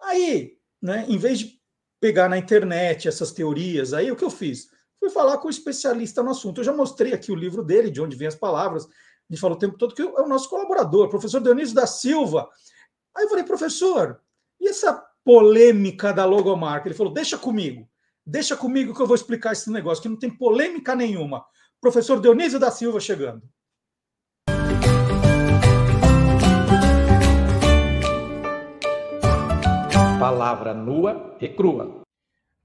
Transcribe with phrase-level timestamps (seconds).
[0.00, 1.60] Aí, né, em vez de
[2.00, 3.92] pegar na internet essas teorias.
[3.92, 4.68] Aí o que eu fiz?
[4.98, 6.60] Fui falar com o um especialista no assunto.
[6.60, 8.86] Eu já mostrei aqui o livro dele, de onde vem as palavras.
[8.86, 8.88] A
[9.32, 12.48] gente falou o tempo todo que é o nosso colaborador, professor Dionísio da Silva.
[13.14, 14.20] Aí eu falei, professor,
[14.58, 16.88] e essa polêmica da logomarca?
[16.88, 17.88] Ele falou, deixa comigo.
[18.26, 21.44] Deixa comigo que eu vou explicar esse negócio, que não tem polêmica nenhuma.
[21.80, 23.42] Professor Dionísio da Silva chegando.
[30.20, 32.02] palavra nua e crua.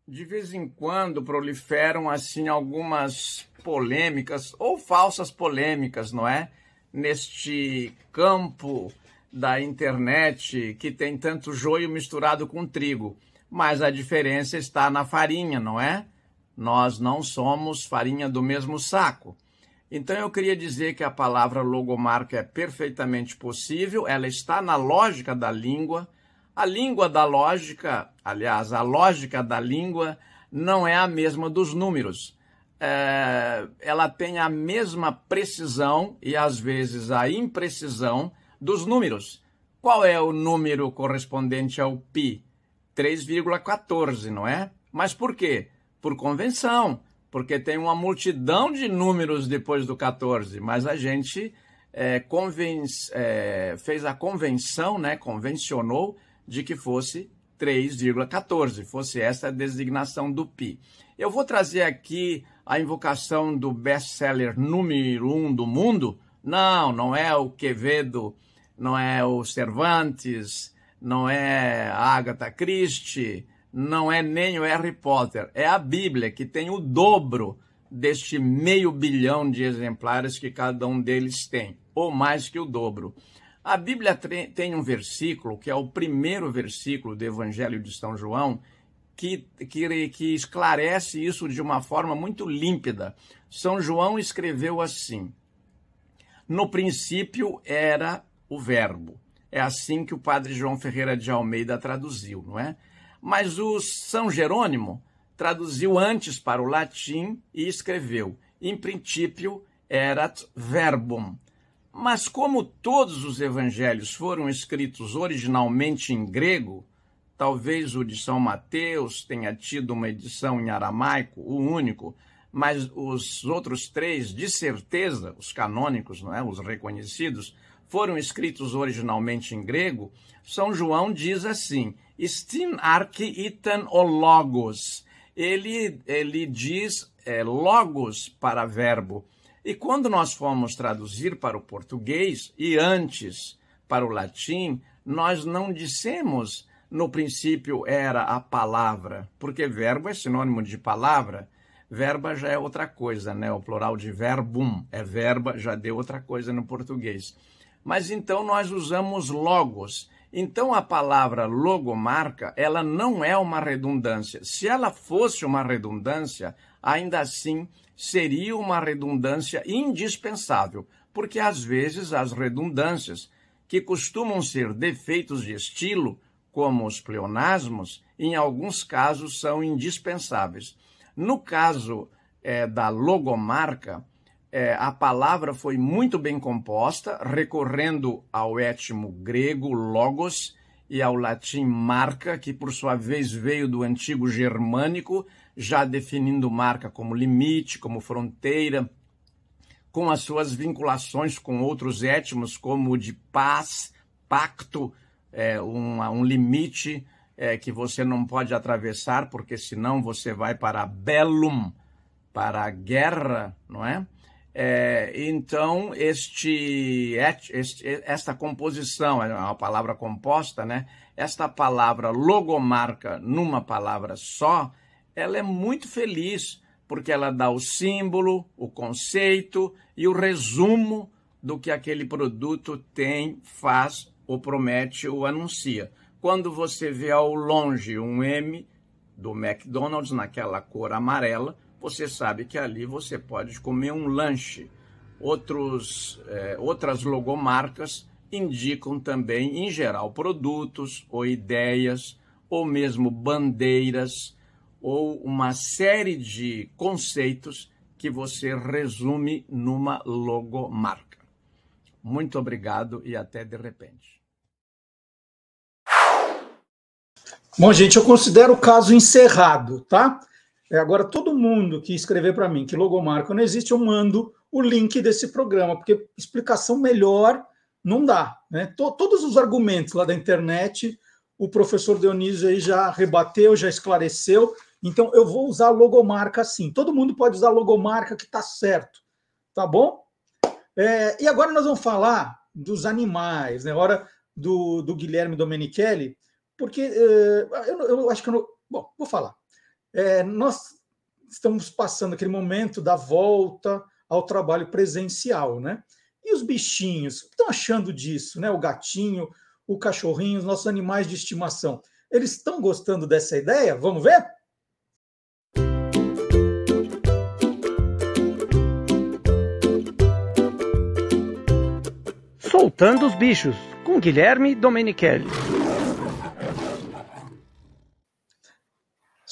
[0.06, 6.52] De vez em quando proliferam assim algumas polêmicas ou falsas polêmicas, não é?
[6.92, 8.92] Neste campo
[9.31, 13.18] da internet que tem tanto joio misturado com trigo.
[13.56, 16.06] Mas a diferença está na farinha, não é?
[16.57, 19.34] Nós não somos farinha do mesmo saco.
[19.90, 25.34] Então eu queria dizer que a palavra logomarca é perfeitamente possível, ela está na lógica
[25.34, 26.06] da língua,
[26.54, 30.18] a língua da lógica, aliás, a lógica da língua
[30.52, 32.38] não é a mesma dos números.
[32.78, 39.42] É, ela tem a mesma precisão e às vezes a imprecisão dos números.
[39.81, 42.44] Qual é o número correspondente ao pi?
[42.95, 44.71] 3,14, não é?
[44.92, 45.69] Mas por quê?
[46.01, 51.53] Por convenção, porque tem uma multidão de números depois do 14, mas a gente
[51.92, 52.24] é,
[53.12, 60.45] é, fez a convenção, né, convencionou de que fosse 3,14, fosse essa a designação do
[60.45, 60.80] pi.
[61.18, 66.19] Eu vou trazer aqui a invocação do best-seller número um do mundo.
[66.44, 68.36] Não, não é o Quevedo,
[68.77, 70.75] não é o Cervantes,
[71.06, 75.52] não é Agatha Christie, não é nem o Harry Potter.
[75.54, 77.60] É a Bíblia, que tem o dobro
[77.92, 83.13] deste meio bilhão de exemplares que cada um deles tem, ou mais que o dobro.
[83.63, 88.60] A Bíblia tem um versículo, que é o primeiro versículo do Evangelho de São João,
[89.16, 93.16] que, que, que esclarece isso de uma forma muito límpida.
[93.48, 95.31] São João escreveu assim:
[96.48, 99.24] No princípio era o Verbo.
[99.56, 102.75] É assim que o padre João Ferreira de Almeida traduziu, não é?
[103.22, 105.02] Mas o São Jerônimo
[105.38, 111.38] traduziu antes para o latim e escreveu: In princípio erat verbum
[111.98, 116.86] mas como todos os evangelhos foram escritos originalmente em grego,
[117.38, 122.13] talvez o de São Mateus tenha tido uma edição em aramaico, o único,
[122.52, 126.44] mas os outros três, de certeza, os canônicos, não é?
[126.44, 127.56] os reconhecidos,
[127.87, 130.11] foram escritos originalmente em grego,
[130.43, 135.05] São João diz assim: Stin arche itan o logos.
[135.35, 139.25] Ele, ele diz é, logos para verbo.
[139.63, 145.73] E quando nós fomos traduzir para o português e antes para o latim, nós não
[145.73, 151.49] dissemos no princípio era a palavra, porque verbo é sinônimo de palavra.
[151.89, 153.51] Verba já é outra coisa, né?
[153.51, 157.35] O plural de verbum é verba, já deu outra coisa no português.
[157.85, 160.09] Mas então nós usamos logos.
[160.33, 164.44] Então a palavra logomarca, ela não é uma redundância.
[164.44, 172.33] Se ela fosse uma redundância, ainda assim seria uma redundância indispensável, porque às vezes as
[172.33, 173.31] redundâncias,
[173.68, 176.19] que costumam ser defeitos de estilo,
[176.51, 180.75] como os pleonasmos, em alguns casos são indispensáveis.
[181.15, 182.09] No caso
[182.42, 184.04] é, da logomarca,
[184.57, 190.56] é, a palavra foi muito bem composta, recorrendo ao étimo grego logos
[190.90, 196.90] e ao latim marca, que por sua vez veio do antigo germânico, já definindo marca
[196.90, 198.90] como limite, como fronteira,
[199.92, 203.94] com as suas vinculações com outros étmos, como o de paz,
[204.30, 204.94] pacto,
[205.33, 210.85] é, um, um limite é, que você não pode atravessar, porque senão você vai para
[210.85, 211.74] bellum,
[212.31, 214.07] para a guerra, não é?
[214.57, 217.16] É então, este,
[217.52, 220.85] este, esta composição, é uma palavra composta, né?
[221.18, 224.71] Esta palavra logomarca numa palavra só,
[225.14, 231.12] ela é muito feliz porque ela dá o símbolo, o conceito e o resumo
[231.44, 235.92] do que aquele produto tem, faz ou promete ou anuncia.
[236.21, 238.66] Quando você vê ao longe um M,
[239.18, 244.71] do McDonald's naquela cor amarela, você sabe que ali você pode comer um lanche.
[245.19, 254.35] Outros, é, outras logomarcas indicam também, em geral, produtos ou ideias, ou mesmo bandeiras,
[254.81, 261.19] ou uma série de conceitos que você resume numa logomarca.
[262.01, 264.19] Muito obrigado e até de repente.
[267.59, 270.19] Bom, gente, eu considero o caso encerrado, tá?
[270.72, 274.62] É, agora, todo mundo que escrever para mim que logomarca não existe, eu mando o
[274.62, 277.45] link desse programa, porque explicação melhor
[277.84, 278.38] não dá.
[278.50, 278.74] Né?
[278.76, 281.00] Todos os argumentos lá da internet,
[281.38, 284.56] o professor Dionísio aí já rebateu, já esclareceu.
[284.81, 286.72] Então, eu vou usar logomarca sim.
[286.72, 289.00] Todo mundo pode usar logomarca que está certo,
[289.54, 290.04] tá bom?
[290.78, 293.74] É, e agora nós vamos falar dos animais, né?
[293.74, 296.18] Hora do, do Guilherme Domenichelli
[296.57, 298.48] porque é, eu, eu, acho que eu não.
[298.69, 299.36] Bom, vou falar.
[299.95, 300.75] É, nós
[301.30, 305.81] estamos passando aquele momento da volta ao trabalho presencial, né?
[306.21, 308.52] E os bichinhos, o que estão achando disso, né?
[308.52, 309.30] O gatinho,
[309.66, 311.81] o cachorrinho, os nossos animais de estimação.
[312.11, 313.73] Eles estão gostando dessa ideia?
[313.73, 314.25] Vamos ver?
[322.40, 325.55] Soltando os bichos, com Guilherme Domenichelli.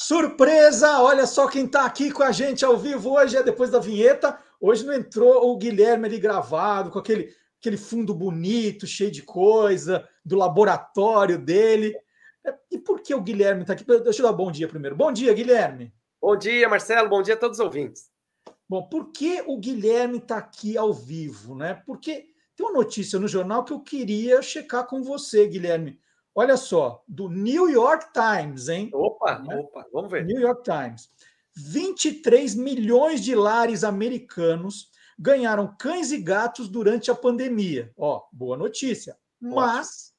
[0.03, 0.99] Surpresa!
[0.99, 4.37] Olha só quem está aqui com a gente ao vivo hoje, é depois da vinheta.
[4.59, 10.05] Hoje não entrou o Guilherme ali gravado, com aquele, aquele fundo bonito, cheio de coisa,
[10.25, 11.95] do laboratório dele.
[12.45, 13.85] É, e por que o Guilherme está aqui?
[13.85, 14.93] Deixa eu dar bom dia primeiro.
[14.93, 15.93] Bom dia, Guilherme.
[16.21, 17.07] Bom dia, Marcelo.
[17.07, 18.11] Bom dia a todos os ouvintes.
[18.67, 21.81] Bom, por que o Guilherme está aqui ao vivo, né?
[21.85, 22.25] Porque
[22.57, 25.97] tem uma notícia no jornal que eu queria checar com você, Guilherme.
[26.35, 28.89] Olha só, do New York Times, hein?
[28.93, 29.55] Opa, né?
[29.55, 30.25] opa, vamos ver.
[30.25, 31.09] New York Times.
[31.55, 37.93] 23 milhões de lares americanos ganharam cães e gatos durante a pandemia.
[37.95, 39.15] Ó, boa notícia.
[39.39, 40.13] Mas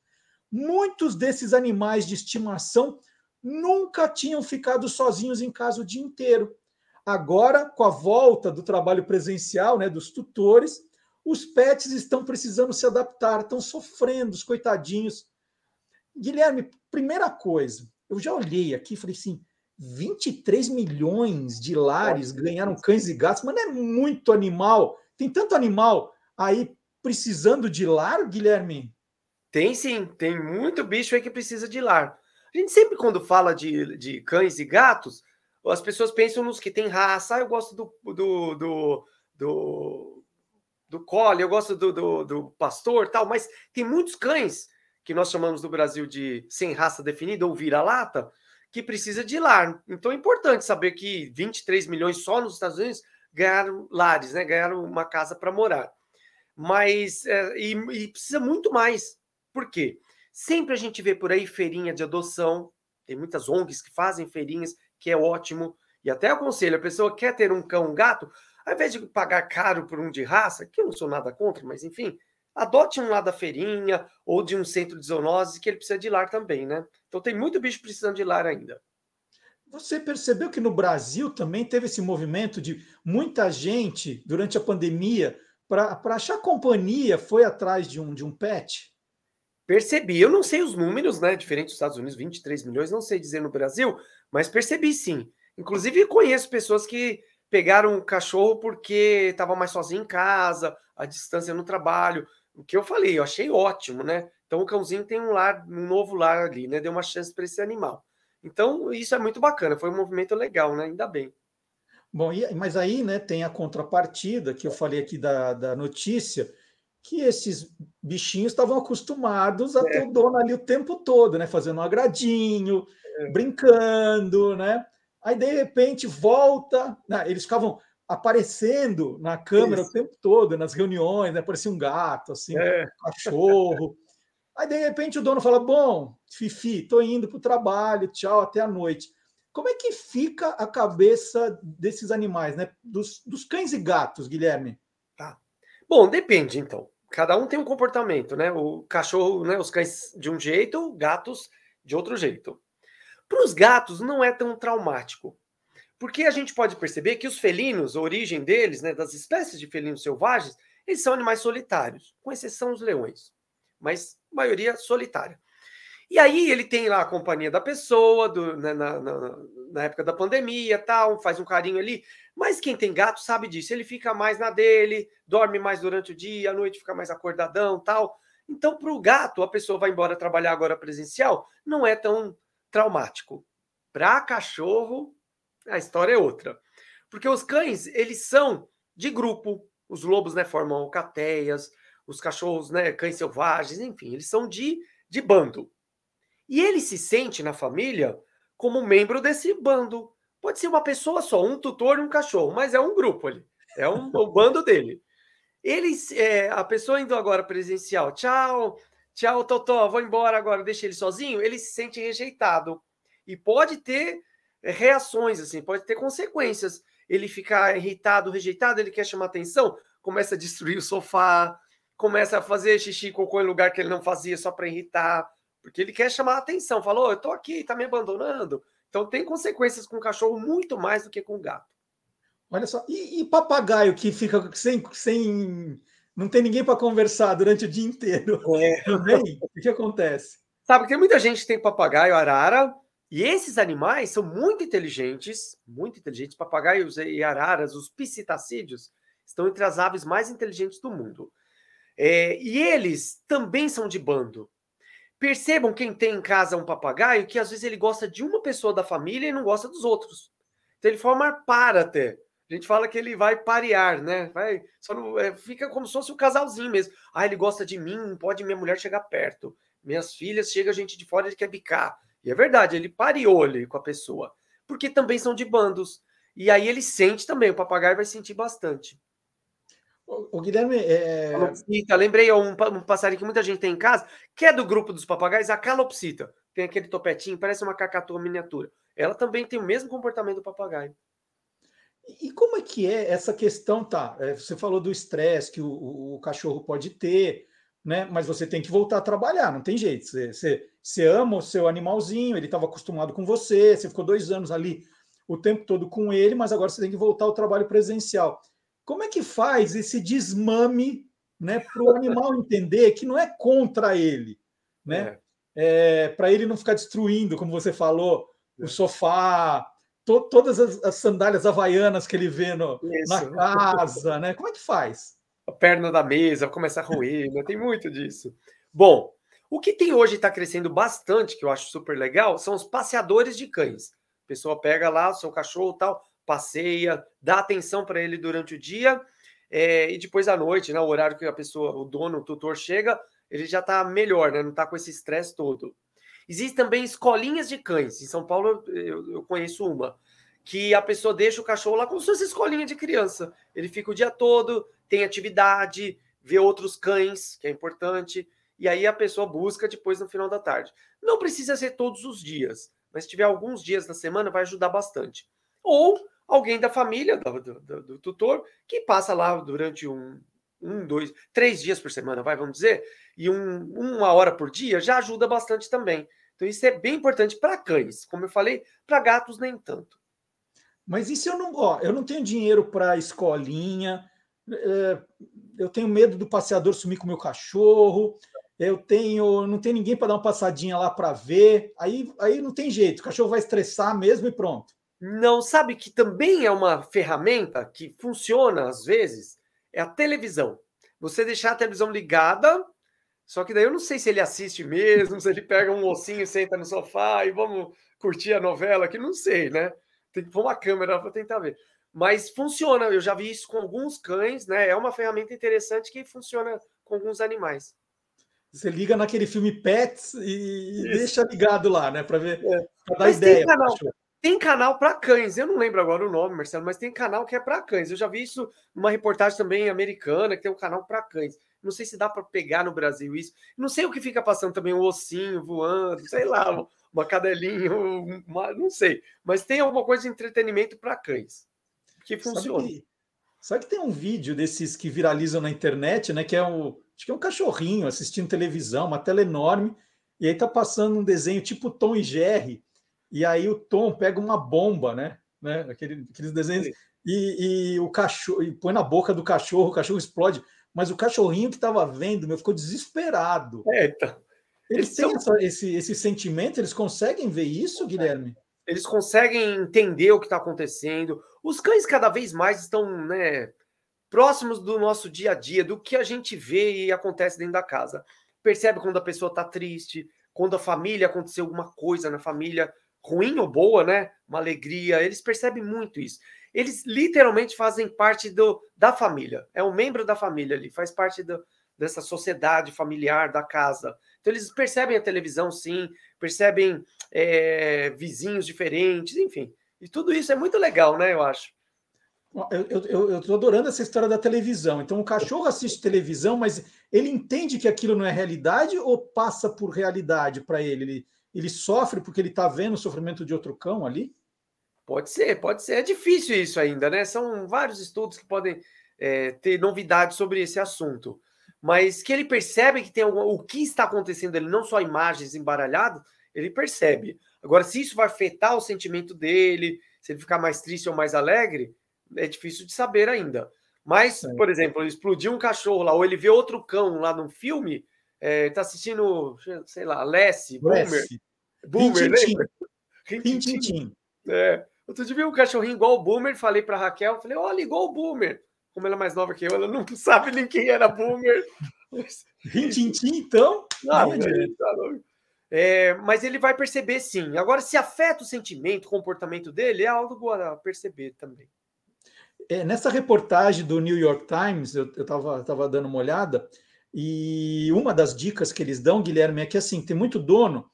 [0.50, 3.00] muitos desses animais de estimação
[3.42, 6.54] nunca tinham ficado sozinhos em casa o dia inteiro.
[7.04, 10.80] Agora, com a volta do trabalho presencial, né, dos tutores,
[11.24, 15.26] os pets estão precisando se adaptar, estão sofrendo, os coitadinhos
[16.16, 19.42] Guilherme, primeira coisa, eu já olhei aqui e falei assim:
[19.78, 24.98] 23 milhões de lares ganharam cães e gatos, mas não é muito animal.
[25.16, 28.92] Tem tanto animal aí precisando de lar, Guilherme?
[29.50, 32.18] Tem sim, tem muito bicho aí que precisa de lar.
[32.54, 35.22] A gente sempre, quando fala de, de cães e gatos,
[35.66, 37.36] as pessoas pensam nos que tem raça.
[37.36, 40.24] Ah, eu gosto do, do, do, do,
[40.88, 44.68] do collie, eu gosto do, do, do pastor tal, mas tem muitos cães
[45.04, 48.30] que nós chamamos no Brasil de sem raça definida ou vira-lata,
[48.72, 49.82] que precisa de lar.
[49.86, 54.44] Então é importante saber que 23 milhões só nos Estados Unidos ganharam lares, né?
[54.44, 55.92] ganharam uma casa para morar.
[56.56, 59.18] Mas é, e, e, precisa muito mais.
[59.52, 59.98] Por quê?
[60.32, 62.72] Sempre a gente vê por aí feirinha de adoção,
[63.06, 65.76] tem muitas ONGs que fazem feirinhas, que é ótimo.
[66.02, 68.30] E até aconselho, a pessoa quer ter um cão, um gato,
[68.64, 71.64] ao invés de pagar caro por um de raça, que eu não sou nada contra,
[71.64, 72.18] mas enfim,
[72.54, 76.08] adote um lá da feirinha ou de um centro de zoonose que ele precisa de
[76.08, 76.84] lar também, né?
[77.08, 78.80] Então tem muito bicho precisando de lar ainda.
[79.66, 85.36] Você percebeu que no Brasil também teve esse movimento de muita gente durante a pandemia
[85.68, 88.94] para achar companhia foi atrás de um de um pet?
[89.66, 91.34] Percebi, eu não sei os números, né?
[91.34, 93.96] Diferente dos Estados Unidos, 23 milhões, não sei dizer no Brasil,
[94.30, 95.28] mas percebi sim.
[95.56, 97.20] Inclusive conheço pessoas que
[97.50, 102.76] pegaram um cachorro porque estava mais sozinho em casa, a distância no trabalho, o que
[102.76, 104.30] eu falei, eu achei ótimo, né?
[104.46, 106.80] Então o cãozinho tem um lar, um novo lar ali, né?
[106.80, 108.04] Deu uma chance para esse animal.
[108.42, 110.84] Então isso é muito bacana, foi um movimento legal, né?
[110.84, 111.32] Ainda bem.
[112.12, 116.48] Bom, mas aí, né, tem a contrapartida que eu falei aqui da, da notícia,
[117.02, 119.90] que esses bichinhos estavam acostumados a é.
[119.90, 121.46] ter o dono ali o tempo todo, né?
[121.46, 122.86] Fazendo um agradinho,
[123.18, 123.30] é.
[123.30, 124.86] brincando, né?
[125.24, 127.24] Aí de repente volta, né?
[127.26, 129.90] eles ficavam aparecendo na câmera Isso.
[129.90, 131.42] o tempo todo, nas reuniões, né?
[131.42, 132.84] Parecia um gato, assim, é.
[132.84, 133.96] um cachorro.
[134.56, 138.60] Aí, de repente, o dono fala: Bom, Fifi, tô indo para o trabalho, tchau, até
[138.60, 139.08] a noite.
[139.52, 142.72] Como é que fica a cabeça desses animais, né?
[142.82, 144.78] Dos, dos cães e gatos, Guilherme?
[145.16, 145.38] Tá.
[145.88, 146.88] Bom, depende, então.
[147.10, 148.50] Cada um tem um comportamento, né?
[148.50, 149.56] O cachorro, né?
[149.56, 151.48] Os cães de um jeito, gatos
[151.84, 152.60] de outro jeito.
[153.28, 155.38] Para os gatos, não é tão traumático.
[156.04, 159.66] Porque a gente pode perceber que os felinos, a origem deles, né, das espécies de
[159.66, 160.54] felinos selvagens,
[160.86, 163.32] eles são animais solitários, com exceção dos leões,
[163.80, 165.40] mas maioria solitária.
[166.10, 169.38] E aí ele tem lá a companhia da pessoa, do, né, na, na,
[169.72, 172.04] na, época da pandemia, tal, faz um carinho ali.
[172.36, 173.72] Mas quem tem gato sabe disso.
[173.72, 177.80] Ele fica mais na dele, dorme mais durante o dia, à noite fica mais acordadão,
[177.80, 178.14] tal.
[178.46, 182.36] Então, para o gato, a pessoa vai embora trabalhar agora presencial, não é tão
[182.70, 183.42] traumático.
[183.90, 185.16] Para cachorro,
[185.68, 186.58] a história é outra.
[187.10, 189.68] Porque os cães, eles são de grupo.
[189.88, 191.70] Os lobos, né, formam alcateias,
[192.06, 194.78] os cachorros, né, cães selvagens, enfim, eles são de,
[195.08, 195.70] de bando.
[196.48, 198.18] E ele se sente na família
[198.56, 200.12] como membro desse bando.
[200.40, 203.44] Pode ser uma pessoa só, um tutor e um cachorro, mas é um grupo ali.
[203.76, 205.02] É um, o bando dele.
[205.62, 208.78] Eles, é, a pessoa indo agora presencial, tchau,
[209.14, 212.80] tchau, Totó, vou embora agora, deixa ele sozinho, ele se sente rejeitado.
[213.26, 214.22] E pode ter
[214.72, 216.82] reações, assim, pode ter consequências.
[217.08, 221.58] Ele ficar irritado, rejeitado, ele quer chamar atenção, começa a destruir o sofá,
[221.96, 225.28] começa a fazer xixi cocô em lugar que ele não fazia só para irritar,
[225.62, 226.82] porque ele quer chamar atenção.
[226.82, 228.62] Falou, oh, eu tô aqui, tá me abandonando.
[228.88, 231.66] Então tem consequências com o cachorro muito mais do que com o gato.
[232.50, 235.80] Olha só, e, e papagaio que fica sem, sem.
[236.14, 238.40] não tem ninguém para conversar durante o dia inteiro.
[238.56, 238.82] É.
[238.84, 239.38] Também?
[239.42, 240.38] O que acontece?
[240.62, 242.74] Sabe, tem muita gente que tem papagaio, arara,
[243.14, 246.36] e esses animais são muito inteligentes, muito inteligentes.
[246.36, 248.90] Papagaios e araras, os piscitacídeos,
[249.24, 251.32] estão entre as aves mais inteligentes do mundo.
[251.96, 254.50] É, e eles também são de bando.
[255.16, 258.74] Percebam quem tem em casa um papagaio que às vezes ele gosta de uma pessoa
[258.74, 260.32] da família e não gosta dos outros.
[260.80, 262.18] Então ele forma par até.
[262.50, 264.28] A gente fala que ele vai parear, né?
[264.34, 266.92] Vai, só não, é, fica como se fosse um casalzinho mesmo.
[267.14, 269.56] Ah, ele gosta de mim, pode minha mulher chegar perto.
[269.84, 271.96] Minhas filhas, chega gente de fora, ele quer bicar.
[272.24, 274.32] E é verdade, ele pareou ali com a pessoa.
[274.66, 276.02] Porque também são de bandos.
[276.34, 278.98] E aí ele sente também, o papagaio vai sentir bastante.
[280.06, 280.76] O, Guilherme.
[280.76, 281.32] É...
[281.32, 284.92] Calopsita, lembrei um, um passarinho que muita gente tem em casa, que é do grupo
[284.92, 286.34] dos papagaios, a calopsita.
[286.52, 288.70] Tem aquele topetinho, parece uma cacatua miniatura.
[288.94, 290.94] Ela também tem o mesmo comportamento do papagaio.
[292.20, 294.16] E como é que é essa questão, tá?
[294.20, 297.48] É, você falou do estresse que o, o, o, cachorro pode ter,
[297.84, 298.06] né?
[298.10, 300.06] Mas você tem que voltar a trabalhar, não tem jeito.
[300.06, 304.30] Você, você, você ama o seu animalzinho, ele estava acostumado com você, você ficou dois
[304.30, 304.84] anos ali
[305.26, 308.40] o tempo todo com ele, mas agora você tem que voltar ao trabalho presencial.
[308.84, 311.06] Como é que faz esse desmame
[311.40, 314.38] né, para o animal entender que não é contra ele,
[314.84, 315.18] né?
[315.18, 315.24] É.
[315.56, 318.28] É, para ele não ficar destruindo, como você falou,
[318.60, 318.64] é.
[318.64, 319.64] o sofá,
[320.04, 324.34] to, todas as, as, sandálias havaianas que ele vê no, na casa, né?
[324.34, 325.16] Como é que faz?
[325.46, 327.42] A perna da mesa começa a roer, né?
[327.42, 328.34] tem muito disso.
[328.72, 329.12] Bom,
[329.50, 333.36] o que tem hoje está crescendo bastante, que eu acho super legal, são os passeadores
[333.36, 333.92] de cães.
[334.24, 338.58] A pessoa pega lá o seu cachorro tal, passeia, dá atenção para ele durante o
[338.58, 339.00] dia
[339.56, 342.56] é, e depois à noite, né, o horário que a pessoa, o dono, o tutor
[342.56, 345.72] chega, ele já está melhor, né, não está com esse estresse todo.
[346.28, 348.02] Existem também escolinhas de cães.
[348.02, 349.96] Em São Paulo eu, eu, conheço uma
[350.44, 353.32] que a pessoa deixa o cachorro lá como se fosse escolinha de criança.
[353.54, 358.28] Ele fica o dia todo, tem atividade, vê outros cães, que é importante,
[358.58, 360.72] e aí a pessoa busca depois no final da tarde.
[361.02, 364.68] Não precisa ser todos os dias, mas se tiver alguns dias na semana vai ajudar
[364.68, 365.26] bastante.
[365.62, 370.20] Ou alguém da família do, do, do, tutor que passa lá durante um,
[370.60, 372.84] um, dois, três dias por semana, vai, vamos dizer,
[373.16, 376.06] e um, uma hora por dia já ajuda bastante também.
[376.36, 378.04] Então, isso é bem importante para cães.
[378.04, 379.98] Como eu falei, para gatos nem tanto.
[380.86, 384.04] Mas e se eu não, ó, eu não tenho dinheiro para escolinha,
[384.50, 385.02] é,
[385.58, 388.18] eu tenho medo do passeador sumir com o meu cachorro,
[388.58, 392.52] eu tenho, não tem ninguém para dar uma passadinha lá para ver, aí, aí não
[392.52, 394.74] tem jeito, o cachorro vai estressar mesmo e pronto.
[395.00, 399.38] Não sabe que também é uma ferramenta que funciona às vezes?
[399.72, 400.58] É a televisão.
[401.00, 402.64] Você deixar a televisão ligada,
[403.26, 406.22] só que daí eu não sei se ele assiste mesmo, se ele pega um ossinho
[406.22, 409.72] e senta no sofá e vamos curtir a novela, que não sei, né?
[410.14, 411.58] Tem que pôr uma câmera para tentar ver.
[411.92, 414.68] Mas funciona, eu já vi isso com alguns cães, né?
[414.68, 417.74] É uma ferramenta interessante que funciona com alguns animais.
[418.52, 420.98] Você liga naquele filme Pets e isso.
[420.98, 422.04] deixa ligado lá, né?
[422.04, 422.66] Para ver, é.
[422.86, 423.38] para dar Mas ideia.
[423.38, 423.74] Tem canal,
[424.22, 427.36] tem canal para cães, eu não lembro agora o nome, Marcelo, mas tem canal que
[427.36, 427.90] é para cães.
[427.90, 431.36] Eu já vi isso numa reportagem também americana, que tem um canal para cães.
[431.62, 433.32] Não sei se dá para pegar no Brasil isso.
[433.56, 438.54] Não sei o que fica passando também, um ossinho voando, sei lá, uma cadelinha, uma,
[438.54, 439.02] não sei.
[439.22, 441.46] Mas tem alguma coisa de entretenimento para cães
[442.06, 442.60] que funciona.
[442.60, 442.86] Sabe que,
[443.40, 446.24] sabe que tem um vídeo desses que viralizam na internet, né?
[446.24, 446.80] Que é o.
[446.96, 449.76] Acho que é um cachorrinho assistindo televisão, uma tela enorme,
[450.20, 452.62] e aí tá passando um desenho tipo Tom e Jerry
[453.14, 455.18] e aí o Tom pega uma bomba, né?
[455.40, 455.60] né?
[455.70, 456.66] Aquele, aqueles desenhos,
[457.06, 460.42] e, e, o cachorro e põe na boca do cachorro, o cachorro explode.
[460.74, 463.62] Mas o cachorrinho que estava vendo, meu, ficou desesperado.
[463.68, 464.16] É, então.
[464.70, 465.36] Eles, eles têm são...
[465.38, 468.34] esse, esse sentimento, eles conseguem ver isso, Guilherme?
[468.66, 471.22] Eles conseguem entender o que está acontecendo.
[471.42, 473.52] Os cães cada vez mais estão né,
[474.08, 477.62] próximos do nosso dia a dia, do que a gente vê e acontece dentro da
[477.62, 478.04] casa.
[478.42, 482.72] Percebe quando a pessoa está triste, quando a família aconteceu alguma coisa na família,
[483.02, 484.10] ruim ou boa, né?
[484.26, 485.02] Uma alegria.
[485.02, 486.18] Eles percebem muito isso.
[486.54, 489.46] Eles literalmente fazem parte do, da família.
[489.52, 491.44] É um membro da família ali, faz parte do,
[491.76, 493.94] dessa sociedade familiar da casa.
[494.24, 496.82] Então eles percebem a televisão, sim, percebem
[497.12, 499.52] é, vizinhos diferentes, enfim.
[499.78, 501.12] E tudo isso é muito legal, né?
[501.12, 501.52] Eu acho.
[502.50, 504.80] Eu estou adorando essa história da televisão.
[504.80, 509.50] Então, o cachorro assiste televisão, mas ele entende que aquilo não é realidade ou passa
[509.50, 510.84] por realidade para ele?
[510.84, 511.06] ele?
[511.34, 514.16] Ele sofre porque ele está vendo o sofrimento de outro cão ali?
[514.86, 515.74] Pode ser, pode ser.
[515.74, 517.04] É difícil isso ainda, né?
[517.04, 518.58] São vários estudos que podem
[518.98, 521.20] é, ter novidades sobre esse assunto.
[521.64, 525.34] Mas que ele percebe que tem algum, o que está acontecendo ali, não só imagens
[525.34, 526.02] embaralhadas,
[526.34, 527.18] ele percebe.
[527.42, 531.14] Agora, se isso vai afetar o sentimento dele, se ele ficar mais triste ou mais
[531.14, 531.74] alegre,
[532.18, 533.50] é difícil de saber ainda.
[533.82, 537.30] Mas, por exemplo, ele explodiu um cachorro lá, ou ele vê outro cão lá no
[537.30, 537.82] filme,
[538.20, 541.06] é, tá assistindo, sei lá, Lessie, Boomer.
[541.66, 542.50] Boomer, lembra?
[543.06, 543.90] Rintintim.
[544.28, 544.66] É.
[544.86, 547.92] Outro dia vi um cachorrinho igual o Boomer, falei pra Raquel, falei, olha, igual o
[547.94, 548.44] Boomer.
[548.74, 551.44] Como ela é mais nova que eu, ela não sabe nem quem era Boomer.
[552.44, 553.66] Rintintim, então?
[553.84, 554.76] Não, é, tá
[555.50, 557.36] é, mas ele vai perceber sim.
[557.36, 561.48] Agora, se afeta o sentimento, o comportamento dele, é algo a perceber também.
[562.48, 566.48] É, nessa reportagem do New York Times, eu estava tava dando uma olhada,
[566.92, 570.68] e uma das dicas que eles dão, Guilherme, é que assim, tem muito dono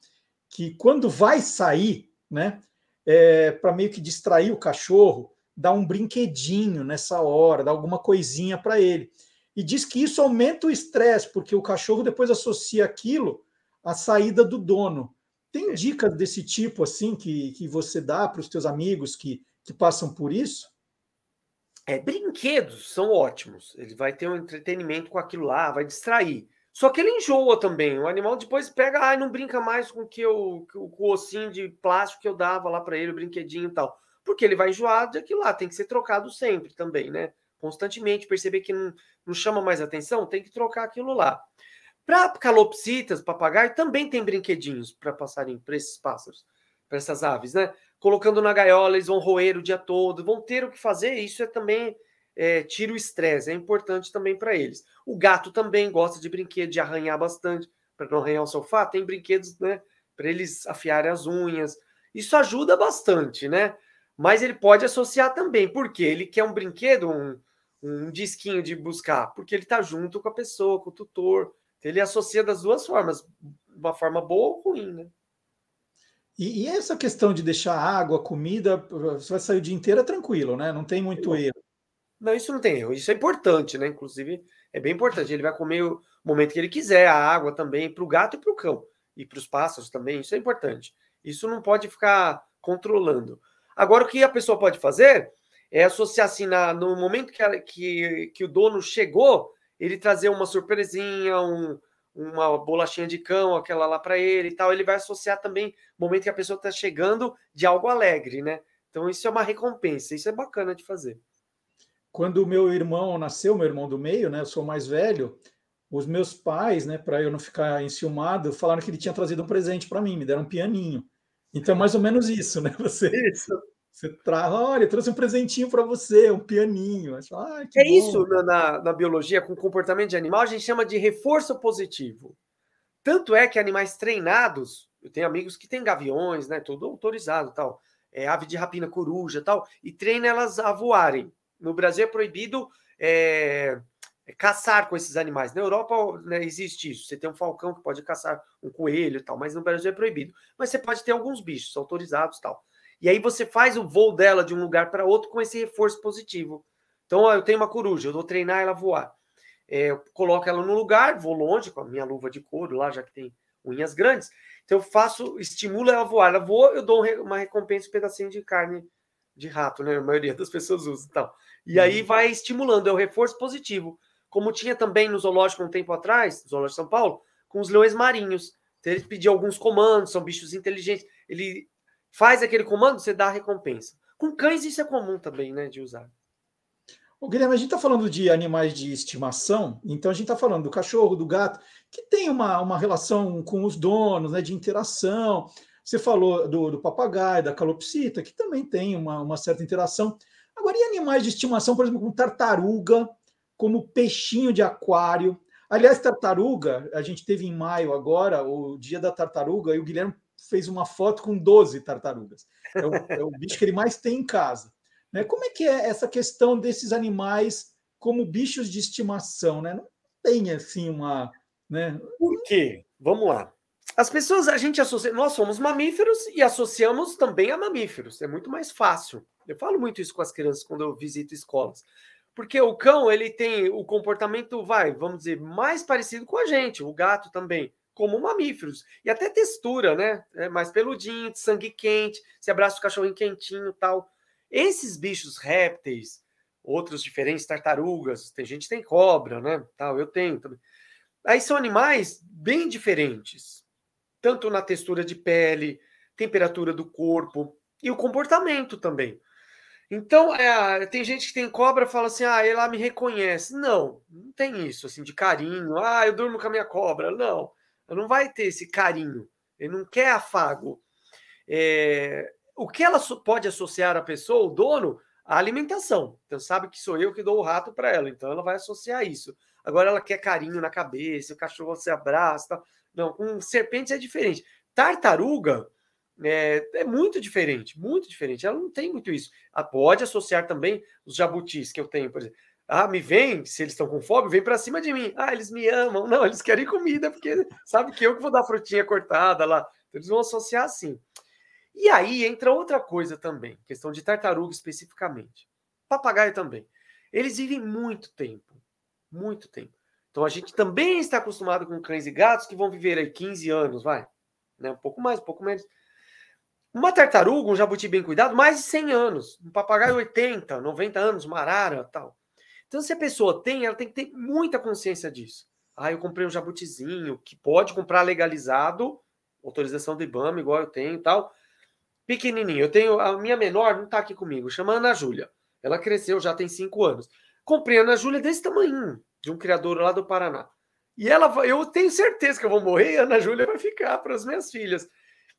[0.49, 2.59] que quando vai sair, né,
[3.05, 8.57] é, para meio que distrair o cachorro, dá um brinquedinho nessa hora, dá alguma coisinha
[8.57, 9.11] para ele.
[9.55, 13.43] E diz que isso aumenta o estresse, porque o cachorro depois associa aquilo
[13.83, 15.13] à saída do dono.
[15.51, 15.73] Tem é.
[15.73, 20.13] dicas desse tipo assim que, que você dá para os teus amigos que, que passam
[20.13, 20.71] por isso?
[21.85, 23.75] É, brinquedos são ótimos.
[23.77, 26.47] Ele vai ter um entretenimento com aquilo lá, vai distrair.
[26.71, 27.99] Só que ele enjoa também.
[27.99, 31.67] O animal depois pega, ah, não brinca mais com, que eu, com o ossinho de
[31.67, 34.00] plástico que eu dava lá para ele, o brinquedinho e tal.
[34.23, 37.33] Porque ele vai enjoar de aquilo lá, tem que ser trocado sempre também, né?
[37.59, 38.93] Constantemente, perceber que não,
[39.25, 41.41] não chama mais atenção, tem que trocar aquilo lá.
[42.05, 46.45] Para calopsitas, papagaio, também tem brinquedinhos para passarem para esses pássaros,
[46.89, 47.73] para essas aves, né?
[48.01, 51.43] colocando na gaiola, eles vão roer o dia todo, vão ter o que fazer, isso
[51.43, 51.95] é também
[52.35, 54.83] é, tira o estresse, é importante também para eles.
[55.05, 59.05] O gato também gosta de brinquedo, de arranhar bastante, para não arranhar o sofá, tem
[59.05, 59.83] brinquedos, né,
[60.17, 61.77] para eles afiarem as unhas.
[62.13, 63.77] Isso ajuda bastante, né?
[64.21, 67.39] Mas ele pode associar também, porque ele quer um brinquedo, um,
[67.81, 71.51] um disquinho de buscar, porque ele está junto com a pessoa, com o tutor.
[71.81, 73.25] Ele associa das duas formas,
[73.75, 75.07] uma forma boa ou ruim, né?
[76.37, 80.03] E, e, essa questão de deixar água, comida, você vai sair o dia inteiro é
[80.03, 80.71] tranquilo, né?
[80.71, 81.59] Não tem muito erro.
[82.19, 82.93] Não, isso não tem erro.
[82.93, 83.87] Isso é importante, né?
[83.87, 85.33] Inclusive, é bem importante.
[85.33, 88.39] Ele vai comer o momento que ele quiser, a água também, para o gato e
[88.39, 88.85] para o cão.
[89.17, 90.93] E para os pássaros também, isso é importante.
[91.23, 93.41] Isso não pode ficar controlando.
[93.75, 95.31] Agora, o que a pessoa pode fazer
[95.71, 100.29] é associar assim, na, no momento que, ela, que, que o dono chegou, ele trazer
[100.29, 101.79] uma surpresinha, um,
[102.13, 106.03] uma bolachinha de cão, aquela lá para ele e tal, ele vai associar também o
[106.05, 108.59] momento que a pessoa está chegando de algo alegre, né?
[108.89, 111.17] Então isso é uma recompensa, isso é bacana de fazer.
[112.11, 114.41] Quando o meu irmão nasceu, meu irmão do meio, né?
[114.41, 115.39] Eu sou mais velho.
[115.89, 119.47] Os meus pais, né, para eu não ficar enciumado, falaram que ele tinha trazido um
[119.47, 121.03] presente para mim, me deram um pianinho.
[121.53, 122.73] Então, é mais ou menos isso, né?
[122.79, 123.51] Você, isso.
[123.91, 127.15] Você traz, olha, trouxe um presentinho para você, um pianinho.
[127.33, 127.89] Ah, é bom.
[127.89, 132.35] isso na, na biologia, com comportamento de animal, a gente chama de reforço positivo.
[133.03, 136.59] Tanto é que animais treinados, eu tenho amigos que têm gaviões, né?
[136.59, 137.81] Tudo autorizado tal.
[138.13, 141.31] É, ave de rapina, coruja tal, e treina elas a voarem.
[141.59, 143.79] No Brasil é proibido é,
[144.37, 145.53] caçar com esses animais.
[145.53, 147.07] Na Europa né, existe isso.
[147.07, 149.93] Você tem um falcão que pode caçar um coelho e tal, mas no Brasil é
[149.93, 150.33] proibido.
[150.57, 152.63] Mas você pode ter alguns bichos autorizados tal.
[153.01, 155.99] E aí você faz o voo dela de um lugar para outro com esse reforço
[156.01, 156.65] positivo.
[157.05, 159.11] Então, ó, eu tenho uma coruja, eu vou treinar ela a voar.
[159.67, 162.91] É, eu coloco ela no lugar, vou longe com a minha luva de couro lá,
[162.91, 163.33] já que tem
[163.65, 164.29] unhas grandes.
[164.65, 166.29] Então eu faço, estimulo ela a voar.
[166.29, 168.83] Ela voa, eu dou uma recompensa, um pedacinho de carne
[169.35, 169.97] de rato, né?
[169.97, 171.35] A maioria das pessoas usa e tal.
[171.65, 172.07] E aí uhum.
[172.07, 173.97] vai estimulando, é o reforço positivo.
[174.31, 177.69] Como tinha também no zoológico um tempo atrás, no zoológico de São Paulo, com os
[177.69, 178.53] leões marinhos.
[178.79, 181.05] Então, ele pedia alguns comandos, são bichos inteligentes.
[181.27, 181.69] Ele
[182.09, 183.95] faz aquele comando, você dá a recompensa.
[184.17, 186.09] Com cães isso é comum também, né, de usar.
[187.19, 190.63] O Guilherme, a gente está falando de animais de estimação, então a gente está falando
[190.63, 191.59] do cachorro, do gato,
[191.91, 195.45] que tem uma, uma relação com os donos, né, de interação.
[195.83, 200.17] Você falou do, do papagaio, da calopsita, que também tem uma, uma certa interação.
[200.55, 203.09] Agora, e animais de estimação, por exemplo, como tartaruga,
[203.61, 205.39] como peixinho de aquário?
[205.69, 210.15] Aliás, tartaruga, a gente teve em maio agora, o dia da tartaruga, e o Guilherme
[210.49, 212.47] fez uma foto com 12 tartarugas.
[212.75, 214.73] É o, é o bicho que ele mais tem em casa.
[215.13, 215.23] Né?
[215.23, 219.61] Como é que é essa questão desses animais como bichos de estimação?
[219.61, 219.75] Né?
[219.75, 219.87] Não
[220.23, 221.31] tem assim uma.
[221.69, 222.01] Né?
[222.17, 222.83] Por quê?
[222.99, 223.53] Vamos lá.
[223.95, 228.23] As pessoas, a gente associa, nós somos mamíferos e associamos também a mamíferos.
[228.23, 229.23] É muito mais fácil.
[229.47, 231.83] Eu falo muito isso com as crianças quando eu visito escolas.
[232.33, 236.81] Porque o cão, ele tem o comportamento, vai, vamos dizer, mais parecido com a gente,
[236.81, 238.85] o gato também, como mamíferos.
[239.03, 240.23] E até textura, né?
[240.35, 244.09] É mais peludinho, sangue quente, se abraça o cachorrinho quentinho tal.
[244.49, 246.23] Esses bichos répteis,
[246.63, 249.63] outros diferentes, tartarugas, tem gente que tem cobra, né?
[249.75, 250.59] Tal, eu tenho também.
[251.25, 253.65] Aí são animais bem diferentes,
[254.21, 255.79] tanto na textura de pele,
[256.15, 259.19] temperatura do corpo e o comportamento também.
[259.93, 263.53] Então, é, tem gente que tem cobra fala assim: ah, ela me reconhece.
[263.53, 265.77] Não, não tem isso, assim, de carinho.
[265.77, 267.11] Ah, eu durmo com a minha cobra.
[267.11, 267.51] Não,
[267.89, 269.27] não vai ter esse carinho.
[269.59, 270.81] Ele não quer afago.
[271.45, 276.17] É, o que ela pode associar a pessoa, o dono, a alimentação.
[276.25, 279.05] Então sabe que sou eu que dou o rato para ela, então ela vai associar
[279.05, 279.35] isso.
[279.63, 282.63] Agora ela quer carinho na cabeça, o cachorro se abraça, tal.
[282.93, 284.43] não, com serpentes é diferente.
[284.73, 285.67] Tartaruga
[286.23, 288.45] é, é, muito diferente, muito diferente.
[288.45, 289.31] Ela não tem muito isso.
[289.55, 292.37] Ela pode associar também os jabutis que eu tenho, por exemplo.
[292.67, 295.13] Ah, me vem, se eles estão com fome, vem para cima de mim.
[295.17, 296.07] Ah, eles me amam.
[296.07, 299.59] Não, eles querem comida, porque sabe que eu que vou dar frutinha cortada lá.
[299.59, 300.99] Então, eles vão associar assim.
[301.75, 305.49] E aí entra outra coisa também, questão de tartaruga especificamente.
[305.89, 306.65] Papagaio também.
[307.11, 308.53] Eles vivem muito tempo,
[309.11, 309.77] muito tempo.
[310.11, 313.49] Então a gente também está acostumado com cães e gatos que vão viver aí 15
[313.49, 314.05] anos, vai.
[314.57, 314.71] Né?
[314.71, 315.65] Um pouco mais, um pouco menos.
[316.73, 319.39] Uma tartaruga, um jabuti bem cuidado, mais de 100 anos.
[319.43, 322.17] Um papagaio 80, 90 anos, uma arara, tal.
[322.67, 325.45] Então se a pessoa tem, ela tem que ter muita consciência disso.
[325.75, 328.99] Ah, eu comprei um jabutizinho que pode comprar legalizado,
[329.43, 331.33] autorização do IBAMA, igual eu tenho, tal
[332.11, 332.59] pequenininho.
[332.59, 335.29] Eu tenho a minha menor, não está aqui comigo, chama Ana Júlia.
[335.63, 337.07] Ela cresceu, já tem cinco anos.
[337.45, 340.49] Comprei a Ana Júlia desse tamanho, de um criador lá do Paraná.
[340.97, 343.97] E ela, eu tenho certeza que eu vou morrer e a Ana Júlia vai ficar
[343.99, 344.89] para as minhas filhas.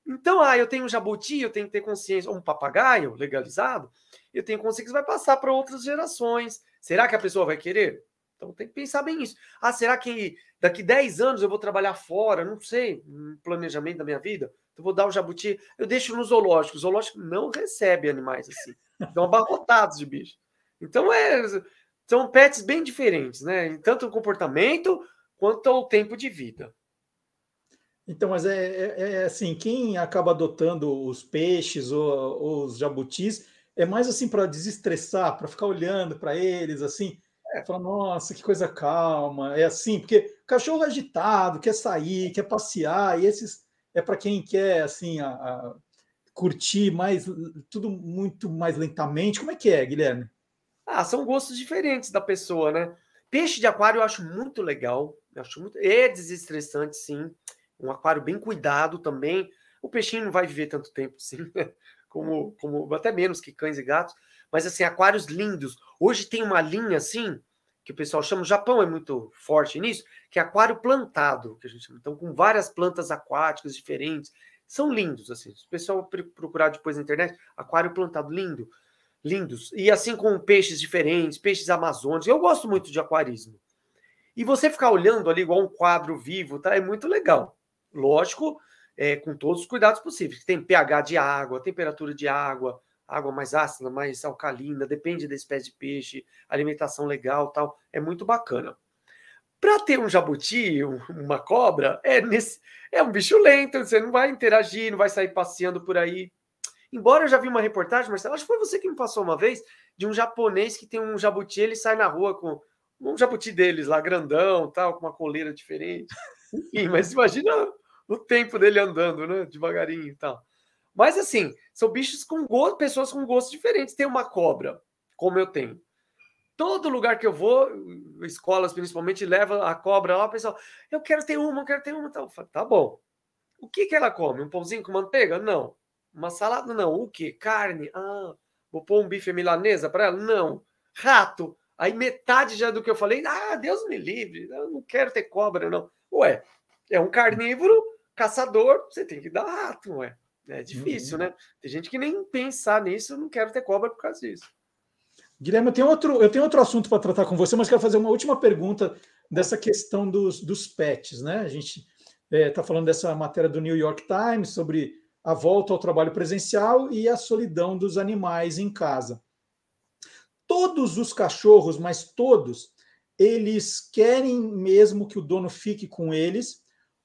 [0.06, 3.90] Então, ah, eu tenho um jabuti, eu tenho que ter consciência, um papagaio legalizado,
[4.34, 6.62] eu tenho consciência que vai passar para outras gerações.
[6.80, 8.04] Será que a pessoa vai querer?
[8.36, 9.36] Então tem que pensar bem nisso.
[9.60, 12.44] Ah, será que daqui 10 anos eu vou trabalhar fora?
[12.44, 14.52] Não sei, um planejamento da minha vida.
[14.76, 16.76] Eu vou dar o jabuti, eu deixo no zoológico.
[16.76, 18.74] O zoológico não recebe animais assim.
[19.00, 20.36] Estão abarrotados de bicho.
[20.80, 21.42] Então é,
[22.08, 23.78] são pets bem diferentes, né?
[23.78, 25.00] Tanto o comportamento
[25.36, 26.74] quanto o tempo de vida.
[28.06, 32.02] Então, mas é, é, é assim, quem acaba adotando os peixes ou,
[32.40, 37.18] ou os jabutis é mais assim para desestressar, para ficar olhando para eles assim,
[37.54, 37.64] é.
[37.64, 43.26] falar, nossa, que coisa calma, é assim, porque cachorro agitado, quer sair, quer passear, e
[43.26, 45.74] esses é para quem quer assim a, a
[46.34, 47.26] curtir mais
[47.70, 49.38] tudo muito mais lentamente.
[49.38, 50.28] Como é que é, Guilherme?
[50.86, 52.96] Ah, são gostos diferentes da pessoa, né?
[53.30, 57.30] Peixe de aquário eu acho muito legal, eu acho muito é desestressante, sim.
[57.82, 59.50] Um aquário bem cuidado também.
[59.82, 61.38] O peixinho não vai viver tanto tempo, sim,
[62.08, 64.14] como, como até menos que cães e gatos.
[64.50, 65.76] Mas assim, aquários lindos.
[65.98, 67.40] Hoje tem uma linha assim
[67.84, 71.66] que o pessoal chama, o Japão é muito forte nisso, que é aquário plantado, que
[71.66, 71.98] a gente chama.
[72.00, 74.32] Então, com várias plantas aquáticas diferentes.
[74.66, 75.54] São lindos, assim.
[75.54, 78.68] Se o pessoal procurar depois na internet, aquário plantado, lindo.
[79.24, 79.70] Lindos.
[79.74, 82.26] E assim com peixes diferentes, peixes amazônicos.
[82.26, 83.60] Eu gosto muito de aquarismo.
[84.36, 86.74] E você ficar olhando ali igual um quadro vivo, tá?
[86.74, 87.58] É muito legal.
[87.94, 88.60] Lógico,
[88.96, 90.44] é, com todos os cuidados possíveis.
[90.44, 95.66] Tem pH de água, temperatura de água, água mais ácida, mais alcalina, depende da espécie
[95.66, 98.76] de peixe, alimentação legal, tal, é muito bacana.
[99.60, 104.28] Para ter um jabuti, uma cobra, é, nesse, é um bicho lento, você não vai
[104.28, 106.32] interagir, não vai sair passeando por aí.
[106.92, 109.36] Embora eu já vi uma reportagem, Marcelo, acho que foi você que me passou uma
[109.36, 109.62] vez,
[109.96, 112.60] de um japonês que tem um jabuti, ele sai na rua com
[113.00, 116.12] um jabuti deles lá, grandão, tal, com uma coleira diferente.
[116.52, 117.50] Enfim, mas imagina
[118.14, 120.42] o tempo dele andando, né, devagarinho e tal.
[120.94, 123.94] Mas assim, são bichos com gosto, pessoas com gostos diferentes.
[123.94, 124.80] Tem uma cobra,
[125.16, 125.80] como eu tenho.
[126.56, 127.68] Todo lugar que eu vou,
[128.22, 130.56] escolas principalmente, leva a cobra lá, o pessoal,
[130.90, 132.08] eu quero ter uma, eu quero ter uma.
[132.08, 133.00] Então, tá bom.
[133.58, 134.42] O que, que ela come?
[134.42, 135.38] Um pãozinho com manteiga?
[135.38, 135.74] Não.
[136.12, 136.74] Uma salada?
[136.74, 136.92] Não.
[136.92, 137.32] O que?
[137.32, 137.90] Carne?
[137.94, 138.34] Ah,
[138.70, 140.16] vou pôr um bife milanesa para ela?
[140.16, 140.62] Não.
[140.94, 141.56] Rato?
[141.78, 145.24] Aí metade já do que eu falei, ah, Deus me livre, eu não quero ter
[145.24, 145.90] cobra, não.
[146.12, 146.44] Ué,
[146.90, 147.74] é um carnívoro,
[148.14, 150.16] caçador, você tem que dar rato, ué.
[150.48, 151.24] É difícil, uhum.
[151.24, 151.34] né?
[151.60, 154.44] Tem gente que nem pensar nisso, não quero ter cobra por causa disso.
[155.40, 157.96] Guilherme, eu tenho outro, eu tenho outro assunto para tratar com você, mas quero fazer
[157.96, 158.96] uma última pergunta
[159.30, 161.40] dessa questão dos, dos pets, né?
[161.40, 161.86] A gente
[162.30, 164.94] está é, falando dessa matéria do New York Times sobre
[165.24, 169.22] a volta ao trabalho presencial e a solidão dos animais em casa.
[170.46, 172.72] Todos os cachorros, mas todos,
[173.18, 176.61] eles querem mesmo que o dono fique com eles,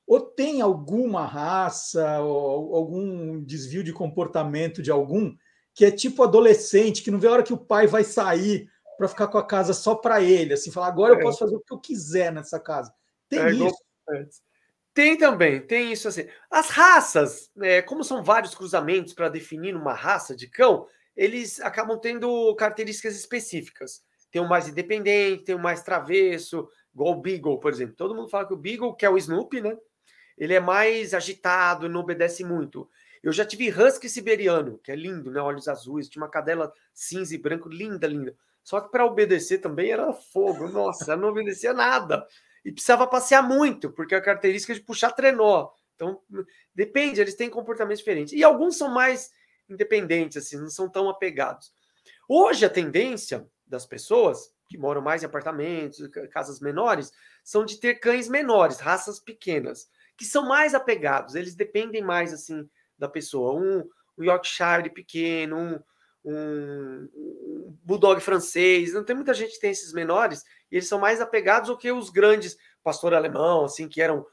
[0.08, 5.36] ou tem alguma raça, ou algum desvio de comportamento de algum
[5.74, 8.68] que é tipo adolescente, que não vê a hora que o pai vai sair
[8.98, 11.22] para ficar com a casa só para ele, assim, falar agora eu é.
[11.22, 12.92] posso fazer o que eu quiser nessa casa.
[13.30, 13.78] Tem é, isso.
[14.94, 16.26] Tem também, tem isso assim.
[16.50, 22.00] As raças, né, como são vários cruzamentos para definir uma raça de cão, eles acabam
[22.00, 24.02] tendo características específicas.
[24.32, 27.96] Tem um mais independente, tem um mais travesso, igual o Beagle, por exemplo.
[27.96, 29.78] Todo mundo fala que o Beagle, que é o Snoopy, né?
[30.38, 32.90] Ele é mais agitado, não obedece muito.
[33.24, 35.42] Eu já tive husky siberiano, que é lindo, né?
[35.42, 38.36] Olhos azuis, tinha uma cadela cinza e branco, linda, linda.
[38.64, 40.68] Só que para obedecer também era fogo.
[40.68, 42.28] Nossa, não obedecia nada.
[42.64, 45.70] E precisava passear muito, porque a característica de puxar trenó.
[45.96, 46.22] Então,
[46.76, 48.34] depende, eles têm comportamentos diferentes.
[48.34, 49.32] E alguns são mais
[49.68, 51.74] independentes, assim, não são tão apegados.
[52.30, 57.12] Hoje, a tendência das pessoas que moram mais em apartamentos, casas menores,
[57.44, 62.68] são de ter cães menores, raças pequenas, que são mais apegados, eles dependem mais, assim,
[62.98, 63.54] da pessoa.
[63.54, 65.80] Um, um Yorkshire pequeno, um,
[66.26, 68.94] um, Bulldog francês.
[68.94, 71.92] Não tem muita gente que tem esses menores e eles são mais apegados do que
[71.92, 74.26] os grandes pastor alemão, assim, que eram.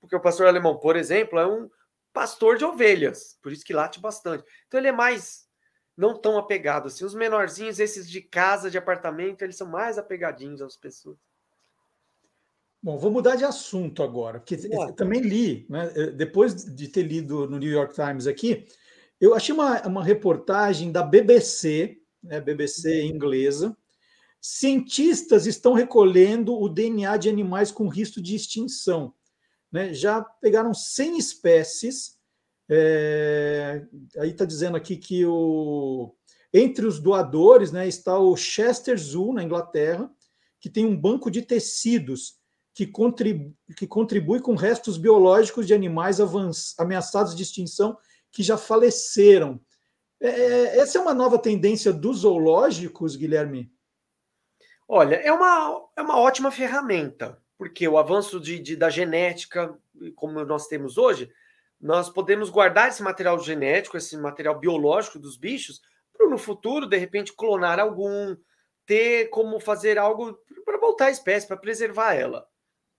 [0.00, 1.68] Porque o pastor alemão, por exemplo, é um
[2.12, 4.44] pastor de ovelhas, por isso que late bastante.
[4.66, 5.48] Então ele é mais
[5.96, 7.04] não tão apegado assim.
[7.04, 11.18] Os menorzinhos, esses de casa, de apartamento, eles são mais apegadinhos às pessoas.
[12.88, 14.56] Bom, vou mudar de assunto agora, porque
[14.96, 18.64] também li, né, eh, depois de ter lido no New York Times aqui,
[19.20, 23.76] eu achei uma, uma reportagem da BBC, né, BBC inglesa.
[24.40, 29.12] Cientistas estão recolhendo o DNA de animais com risco de extinção.
[29.70, 29.92] Né?
[29.92, 32.16] Já pegaram 100 espécies.
[32.70, 33.84] É,
[34.16, 36.14] aí está dizendo aqui que o,
[36.54, 40.10] entre os doadores né, está o Chester Zoo, na Inglaterra,
[40.58, 42.37] que tem um banco de tecidos
[42.78, 46.18] que contribui, que contribui com restos biológicos de animais
[46.78, 47.98] ameaçados de extinção
[48.30, 49.60] que já faleceram.
[50.20, 53.68] É, é, essa é uma nova tendência dos zoológicos, Guilherme?
[54.86, 59.76] Olha, é uma, é uma ótima ferramenta, porque o avanço de, de, da genética,
[60.14, 61.28] como nós temos hoje,
[61.80, 65.80] nós podemos guardar esse material genético, esse material biológico dos bichos,
[66.16, 68.36] para no futuro, de repente, clonar algum,
[68.86, 72.46] ter como fazer algo para voltar à espécie, para preservar ela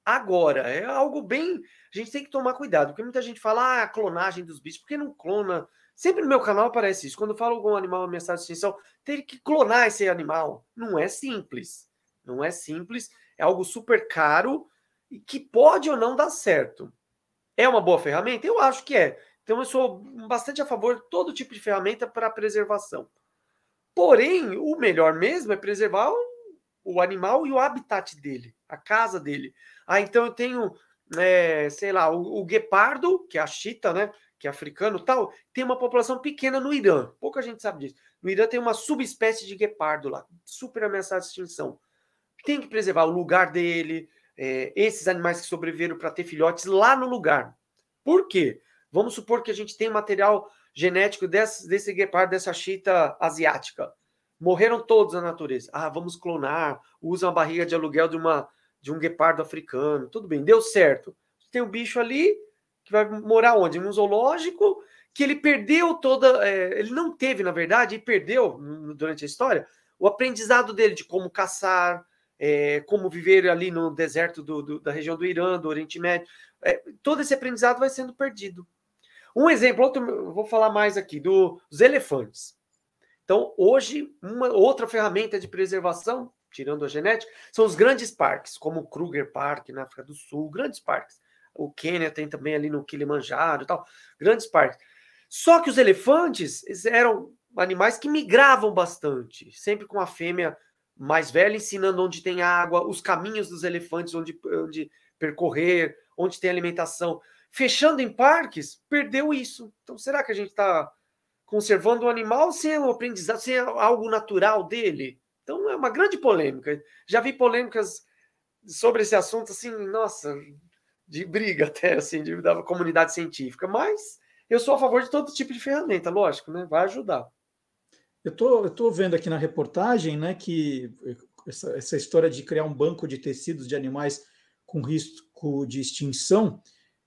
[0.05, 0.61] agora.
[0.69, 1.61] É algo bem.
[1.93, 4.87] A gente tem que tomar cuidado, porque muita gente fala, ah, clonagem dos bichos, por
[4.87, 5.67] que não clona?
[5.95, 7.17] Sempre no meu canal aparece isso.
[7.17, 10.65] Quando eu falo algum animal ameaçado de extinção, tem que clonar esse animal.
[10.75, 11.89] Não é simples.
[12.23, 13.09] Não é simples.
[13.37, 14.67] É algo super caro
[15.11, 16.91] e que pode ou não dar certo.
[17.57, 18.47] É uma boa ferramenta?
[18.47, 19.19] Eu acho que é.
[19.43, 23.09] Então eu sou bastante a favor de todo tipo de ferramenta para preservação.
[23.93, 26.11] Porém, o melhor mesmo é preservar
[26.93, 29.53] o, animal e o habitat dele, a casa dele.
[29.87, 30.73] Ah, então eu tenho,
[31.17, 34.11] é, sei lá, o, o, guepardo, que é a chita, né?
[34.37, 37.11] Que é africano tal, tem uma população pequena no Irã.
[37.19, 37.95] Pouca gente sabe disso.
[38.21, 41.79] No Irã tem uma subespécie de guepardo lá, super ameaçada de extinção.
[42.45, 46.95] Tem que preservar o lugar dele, é, esses animais que sobreviveram para ter filhotes lá
[46.95, 47.53] no lugar.
[48.03, 48.61] Por quê?
[48.91, 53.91] Vamos supor que a gente tem material genético desse, desse guepardo, dessa chita asiática.
[54.39, 55.69] Morreram todos na natureza.
[55.73, 58.47] Ah, vamos clonar, usa a barriga de aluguel de uma
[58.81, 60.07] de um guepardo africano.
[60.07, 61.15] Tudo bem, deu certo.
[61.51, 62.33] Tem um bicho ali
[62.83, 63.79] que vai morar onde?
[63.79, 64.81] Um zoológico
[65.13, 66.47] que ele perdeu toda.
[66.47, 68.57] É, ele não teve, na verdade, e perdeu
[68.95, 69.67] durante a história
[69.99, 72.05] o aprendizado dele de como caçar,
[72.39, 76.25] é, como viver ali no deserto do, do, da região do Irã, do Oriente Médio.
[76.63, 78.65] É, todo esse aprendizado vai sendo perdido.
[79.35, 82.57] Um exemplo, outro, vou falar mais aqui, do, dos elefantes.
[83.29, 88.79] Então, hoje, uma outra ferramenta de preservação tirando a genética, são os grandes parques, como
[88.79, 91.21] o Kruger Park na África do Sul, grandes parques.
[91.53, 93.85] O Quênia tem também ali no Kilimanjaro e tal,
[94.19, 94.79] grandes parques.
[95.29, 100.57] Só que os elefantes eram animais que migravam bastante, sempre com a fêmea
[100.97, 106.49] mais velha ensinando onde tem água, os caminhos dos elefantes, onde, onde percorrer, onde tem
[106.49, 107.21] alimentação.
[107.51, 109.71] Fechando em parques, perdeu isso.
[109.83, 110.91] Então, será que a gente está
[111.49, 115.19] conservando o animal sem o aprendizado, sem algo natural dele?
[115.43, 116.81] Então é uma grande polêmica.
[117.07, 118.03] Já vi polêmicas
[118.67, 120.35] sobre esse assunto, assim, nossa,
[121.07, 123.67] de briga até, assim, de, da comunidade científica.
[123.67, 124.19] Mas
[124.49, 126.67] eu sou a favor de todo tipo de ferramenta, lógico, né?
[126.69, 127.27] Vai ajudar.
[128.23, 130.93] Eu tô, eu tô vendo aqui na reportagem, né, que
[131.47, 134.25] essa, essa história de criar um banco de tecidos de animais
[134.65, 136.61] com risco de extinção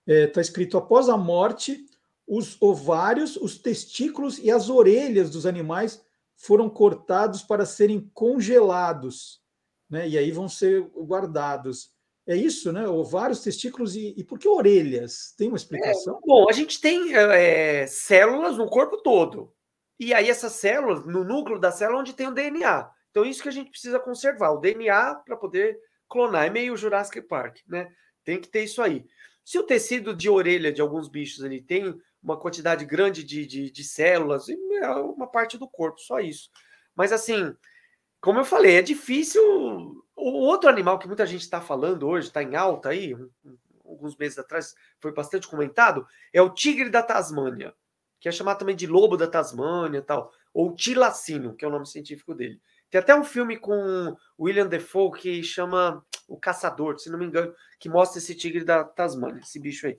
[0.06, 1.84] está é, tá escrito após a morte,
[2.26, 6.02] os ovários, os testículos e as orelhas dos animais
[6.36, 9.40] foram cortados para serem congelados,
[9.88, 10.08] né?
[10.08, 11.90] E aí vão ser guardados.
[12.26, 12.86] É isso, né?
[12.88, 15.34] Ovários, testículos e, e por que orelhas?
[15.36, 16.16] Tem uma explicação?
[16.16, 19.52] É, bom, a gente tem é, células no corpo todo.
[19.98, 22.90] E aí essas células, no núcleo da célula, onde tem o DNA.
[23.10, 26.46] Então, isso que a gente precisa conservar, o DNA para poder clonar.
[26.46, 27.88] É meio Jurassic Park, né?
[28.24, 29.04] Tem que ter isso aí.
[29.44, 33.70] Se o tecido de orelha de alguns bichos ali tem uma quantidade grande de, de,
[33.70, 36.50] de células, é uma parte do corpo, só isso.
[36.94, 37.54] Mas assim,
[38.20, 39.42] como eu falei, é difícil.
[40.14, 43.16] O outro animal que muita gente está falando hoje, está em alta aí,
[43.84, 47.74] alguns meses atrás foi bastante comentado, é o tigre da Tasmânia,
[48.20, 51.86] que é chamado também de lobo da Tasmânia tal, ou tilacino, que é o nome
[51.86, 52.60] científico dele.
[52.90, 57.54] Tem até um filme com William Defoe que chama O Caçador, se não me engano,
[57.80, 59.98] que mostra esse tigre da Tasmânia, esse bicho aí.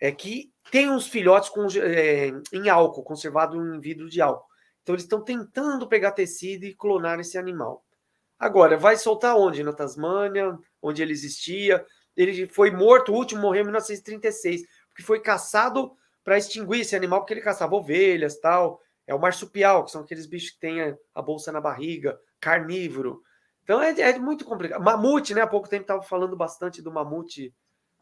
[0.00, 4.48] É que tem uns filhotes com, é, em álcool, conservado em vidro de álcool.
[4.82, 7.84] Então eles estão tentando pegar tecido e clonar esse animal.
[8.38, 9.62] Agora, vai soltar onde?
[9.62, 11.84] Na Tasmânia, onde ele existia.
[12.16, 15.92] Ele foi morto, o último morreu em 1936, porque foi caçado
[16.22, 18.80] para extinguir esse animal, porque ele caçava ovelhas tal.
[19.06, 23.22] É o marsupial, que são aqueles bichos que têm a bolsa na barriga, carnívoro.
[23.62, 24.82] Então é, é muito complicado.
[24.82, 25.40] Mamute, né?
[25.40, 27.54] Há pouco tempo estava falando bastante do mamute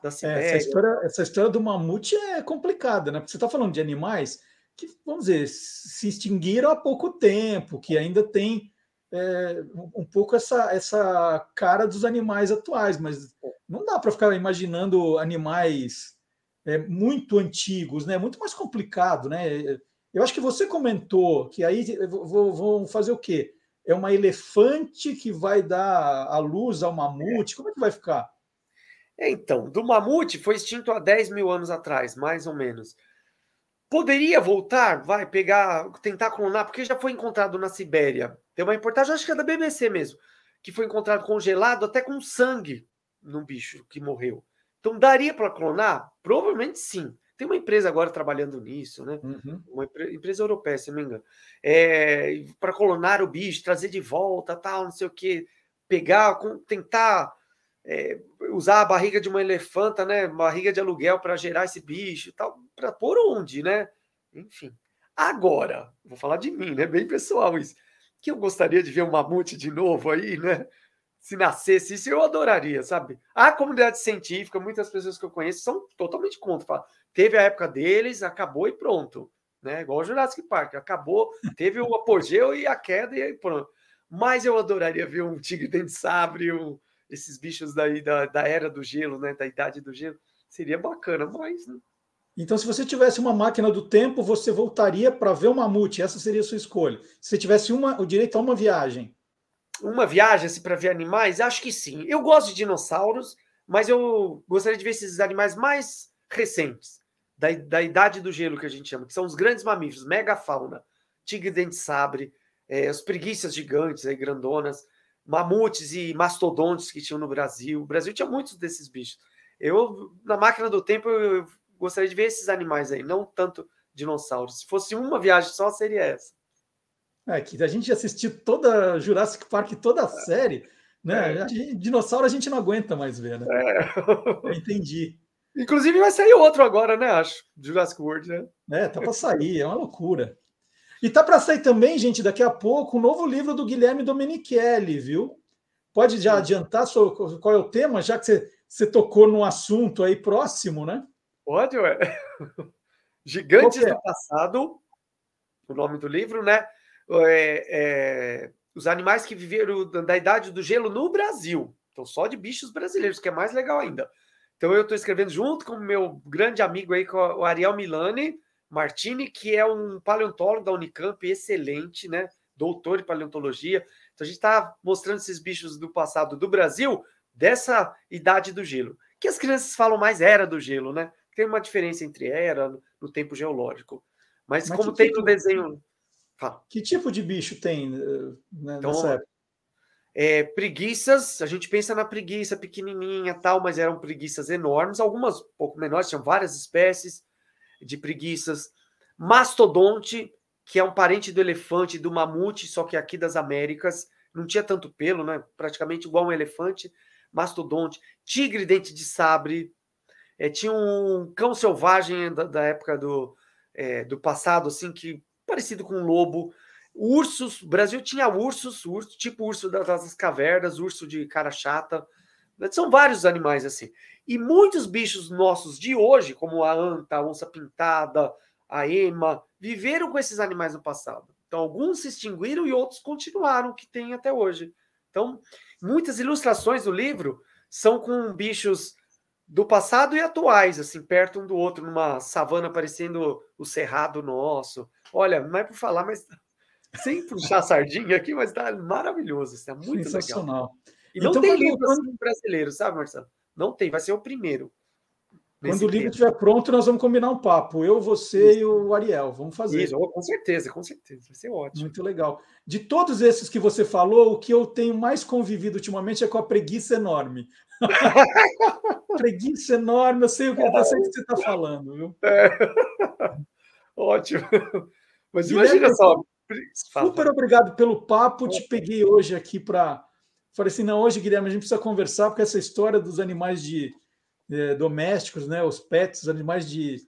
[0.03, 0.43] da Sibéria.
[0.43, 3.21] É, essa, história, essa história do mamute é complicada, né?
[3.21, 4.41] Porque você está falando de animais
[4.77, 8.73] que, vamos dizer, se extinguiram há pouco tempo, que ainda tem
[9.13, 9.63] é,
[9.95, 13.35] um pouco essa, essa cara dos animais atuais, mas
[13.69, 16.17] não dá para ficar imaginando animais
[16.65, 18.19] é, muito antigos, né?
[18.19, 19.79] Muito mais complicado, né?
[20.13, 23.55] Eu acho que você comentou que aí vão fazer o quê?
[23.85, 27.57] É uma elefante que vai dar a luz ao mamute?
[27.57, 28.31] Como é que vai ficar?
[29.23, 32.97] É, então, do mamute foi extinto há 10 mil anos atrás, mais ou menos.
[33.89, 38.37] Poderia voltar, vai pegar, tentar clonar, porque já foi encontrado na Sibéria.
[38.53, 40.18] Tem uma reportagem, acho que é da BBC mesmo,
[40.61, 42.85] que foi encontrado congelado até com sangue
[43.23, 44.45] no bicho que morreu.
[44.81, 46.11] Então daria para clonar?
[46.20, 47.16] Provavelmente sim.
[47.37, 49.20] Tem uma empresa agora trabalhando nisso, né?
[49.23, 49.62] Uhum.
[49.68, 51.23] Uma empresa europeia, se não me engano.
[51.62, 55.47] É, para clonar o bicho, trazer de volta, tal, não sei o quê.
[55.89, 57.33] Pegar, tentar
[57.85, 58.20] é,
[58.51, 60.26] usar a barriga de uma elefanta, né?
[60.28, 62.59] Barriga de aluguel para gerar esse bicho tal.
[62.76, 63.89] Para por onde, né?
[64.33, 64.74] Enfim.
[65.16, 66.87] Agora, vou falar de mim, né?
[66.87, 67.74] Bem pessoal isso.
[68.20, 70.66] Que eu gostaria de ver um mamute de novo aí, né?
[71.22, 73.16] se nascesse isso, eu adoraria, sabe?
[73.33, 76.66] A comunidade científica, muitas pessoas que eu conheço são totalmente contra.
[76.66, 79.30] Falam, teve a época deles, acabou e pronto.
[79.62, 79.83] Né?
[79.83, 83.68] Igual o Jurassic Park, acabou, teve o apogeu e a queda e aí pronto.
[84.11, 86.76] Mas eu adoraria ver um tigre dente sabre, um,
[87.13, 89.35] esses bichos daí da, da era do gelo, né?
[89.35, 90.19] Da idade do gelo.
[90.49, 91.67] Seria bacana, mas.
[91.67, 91.77] Né?
[92.37, 96.03] Então, se você tivesse uma máquina do tempo, você voltaria para ver o mamute.
[96.03, 96.99] Essa seria a sua escolha.
[97.21, 99.15] Se você tivesse uma, o direito a uma viagem
[99.83, 101.41] uma viagem assim, para ver animais?
[101.41, 102.05] Acho que sim.
[102.07, 103.37] Eu gosto de dinossauros,
[103.67, 107.01] mas eu gostaria de ver esses animais mais recentes,
[107.37, 110.83] da, da idade do gelo que a gente chama, que são os grandes mamíferos, megafauna,
[111.25, 112.33] tigre dente sabre,
[112.69, 114.87] é, as preguiças gigantes, aí, grandonas,
[115.25, 117.83] mamutes e mastodontes que tinham no Brasil.
[117.83, 119.18] O Brasil tinha muitos desses bichos.
[119.59, 121.47] Eu, na máquina do tempo, eu
[121.79, 124.61] gostaria de ver esses animais aí, não tanto dinossauros.
[124.61, 126.33] Se fosse uma viagem só, seria essa.
[127.27, 130.68] É, que a gente assistiu toda Jurassic Park, toda a série,
[131.05, 131.37] né?
[131.37, 131.43] É.
[131.43, 133.47] A gente, dinossauro a gente não aguenta mais ver, né?
[133.51, 134.57] É.
[134.57, 135.18] Entendi.
[135.57, 137.11] Inclusive vai sair outro agora, né?
[137.11, 137.45] Acho.
[137.57, 138.49] Jurassic World, né?
[138.70, 140.37] É, tá para sair, é uma loucura.
[141.03, 144.05] E tá para sair também, gente, daqui a pouco, o um novo livro do Guilherme
[144.05, 145.37] Domenichelli, viu?
[145.93, 146.87] Pode já adiantar
[147.41, 151.05] qual é o tema, já que você, você tocou no assunto aí próximo, né?
[151.45, 151.99] Pode, ué.
[153.27, 153.91] Gigantes é?
[153.91, 154.81] do Passado,
[155.69, 156.65] o nome do livro, né?
[157.11, 161.77] é, é, os animais que viveram da idade do gelo no Brasil.
[161.93, 164.09] Então, só de bichos brasileiros, que é mais legal ainda.
[164.57, 168.39] Então, eu estou escrevendo junto com o meu grande amigo aí, com o Ariel Milani
[168.73, 172.27] Martini, que é um paleontólogo da Unicamp, excelente, né?
[172.57, 173.87] Doutor em paleontologia.
[174.14, 177.05] Então, a gente está mostrando esses bichos do passado do Brasil,
[177.35, 178.97] dessa idade do gelo.
[179.20, 181.12] Que as crianças falam mais era do gelo, né?
[181.37, 184.03] Tem uma diferença entre era no tempo geológico.
[184.47, 185.83] Mas, Mas como tem no desenho
[186.68, 189.29] que tipo de bicho tem eh, né, então, nessa época?
[190.14, 195.45] É, preguiças, a gente pensa na preguiça pequenininha tal, mas eram preguiças enormes, algumas um
[195.59, 197.23] pouco menores, tinham várias espécies
[197.85, 198.70] de preguiças.
[199.16, 200.33] Mastodonte,
[200.64, 204.62] que é um parente do elefante, do mamute, só que aqui das Américas, não tinha
[204.62, 205.43] tanto pelo, né?
[205.57, 206.93] Praticamente igual um elefante.
[207.33, 209.72] Mastodonte, tigre dente de sabre,
[210.39, 213.37] é, tinha um cão selvagem da, da época do,
[213.74, 216.53] é, do passado, assim, que parecido com um lobo.
[216.95, 222.07] Ursos, o Brasil tinha ursos, urso, tipo urso das cavernas, urso de cara chata.
[222.71, 223.91] São vários animais assim.
[224.27, 228.33] E muitos bichos nossos de hoje, como a anta, a onça pintada,
[228.69, 231.35] a ema, viveram com esses animais no passado.
[231.47, 234.73] Então, alguns se extinguiram e outros continuaram, que tem até hoje.
[235.11, 235.41] Então,
[235.83, 238.95] muitas ilustrações do livro são com bichos
[239.47, 244.89] do passado e atuais, assim, perto um do outro, numa savana parecendo o cerrado nosso.
[245.13, 246.27] Olha, não é por falar, mas
[247.03, 250.47] sem puxar sardinha aqui, mas tá maravilhoso, está muito Sensacional.
[250.47, 250.77] legal.
[251.15, 252.01] E não então, tem livro quando...
[252.01, 253.27] assim brasileiro, sabe, Marcelo?
[253.57, 254.73] Não tem, vai ser o primeiro.
[255.61, 257.85] Quando o livro estiver pronto, nós vamos combinar um papo.
[257.85, 258.59] Eu, você Isso.
[258.59, 259.33] e o Ariel.
[259.33, 259.85] Vamos fazer.
[259.85, 261.23] Isso, com certeza, com certeza.
[261.29, 261.83] Vai ser ótimo.
[261.83, 262.41] Muito legal.
[262.67, 266.39] De todos esses que você falou, o que eu tenho mais convivido ultimamente é com
[266.39, 267.47] a preguiça enorme.
[269.17, 272.17] preguiça enorme, eu sei o que, eu sei o que você está falando, viu?
[272.25, 272.49] É.
[273.97, 274.43] Ótimo.
[275.33, 276.21] Mas imagina só.
[276.75, 278.49] Super obrigado pelo papo.
[278.49, 280.05] Te peguei hoje aqui para.
[280.55, 283.93] Falei assim: não, hoje, Guilherme, a gente precisa conversar, porque essa história dos animais de
[284.51, 287.01] é, domésticos, né, os pets, os animais de.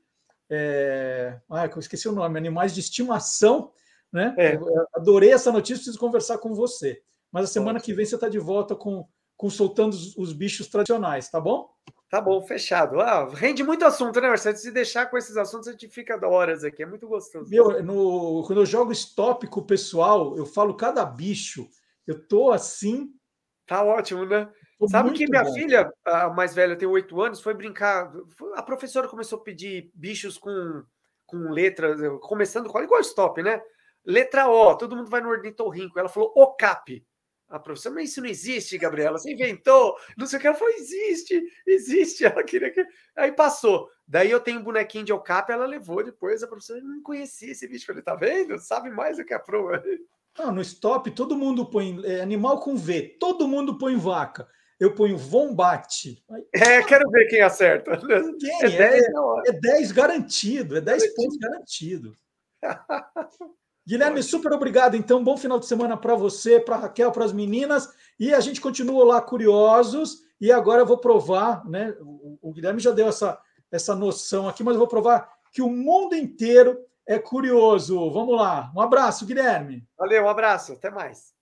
[1.51, 3.73] Ah, eu esqueci o nome, animais de estimação.
[4.13, 4.33] Né?
[4.39, 4.59] É.
[4.95, 7.03] adorei essa notícia, preciso conversar com você.
[7.33, 9.05] Mas a semana que vem você está de volta com,
[9.37, 11.69] com soltando os, os, bichos tradicionais, tá bom?
[12.09, 13.01] Tá bom, fechado.
[13.01, 14.57] Ah, rende muito assunto, né, Marcelo?
[14.57, 17.51] Se deixar com esses assuntos, a gente fica horas aqui, é muito gostoso.
[17.51, 21.69] Meu, no, quando eu jogo stop com o pessoal, eu falo cada bicho,
[22.07, 23.13] eu tô assim.
[23.67, 24.49] Tá ótimo, né?
[24.89, 25.55] Sabe que minha bom.
[25.55, 28.12] filha, a mais velha, tem oito anos, foi brincar.
[28.55, 30.85] A professora começou a pedir bichos com,
[31.27, 33.62] com letras, começando com igual stop, né?
[34.05, 35.99] Letra O, todo mundo vai no ornitorrinco.
[35.99, 37.03] Ela falou o cap.
[37.49, 39.19] A professora, mas isso não existe, Gabriela.
[39.19, 39.97] Você inventou.
[40.17, 40.47] Não sei o que.
[40.47, 42.25] Ela falou: existe, existe.
[42.25, 42.85] Ela queria que.
[43.17, 43.89] Aí passou.
[44.07, 46.43] Daí eu tenho um bonequinho de Ocap, ela levou depois.
[46.43, 47.87] A professora não conhecia esse bicho.
[47.87, 48.59] Falei: tá vendo?
[48.59, 49.83] Sabe mais do que a prova.
[50.39, 54.95] Não, no stop, todo mundo põe é, animal com V, todo mundo põe vaca eu
[54.95, 56.22] ponho Vombate.
[56.53, 57.97] É, quero ver quem acerta.
[58.39, 58.62] Quem?
[58.62, 59.11] É 10, é,
[59.47, 61.14] é 10 garantido, é 10 garantido.
[61.14, 62.16] pontos garantido.
[63.87, 64.97] Guilherme, super obrigado.
[64.97, 67.89] Então, bom final de semana para você, para Raquel, para as meninas.
[68.18, 70.22] E a gente continua lá curiosos.
[70.41, 71.95] E agora eu vou provar, né?
[72.41, 73.39] O Guilherme já deu essa,
[73.70, 78.11] essa noção aqui, mas eu vou provar que o mundo inteiro é curioso.
[78.11, 78.73] Vamos lá.
[78.75, 79.87] Um abraço, Guilherme.
[79.99, 80.73] Valeu, um abraço.
[80.73, 81.35] Até mais.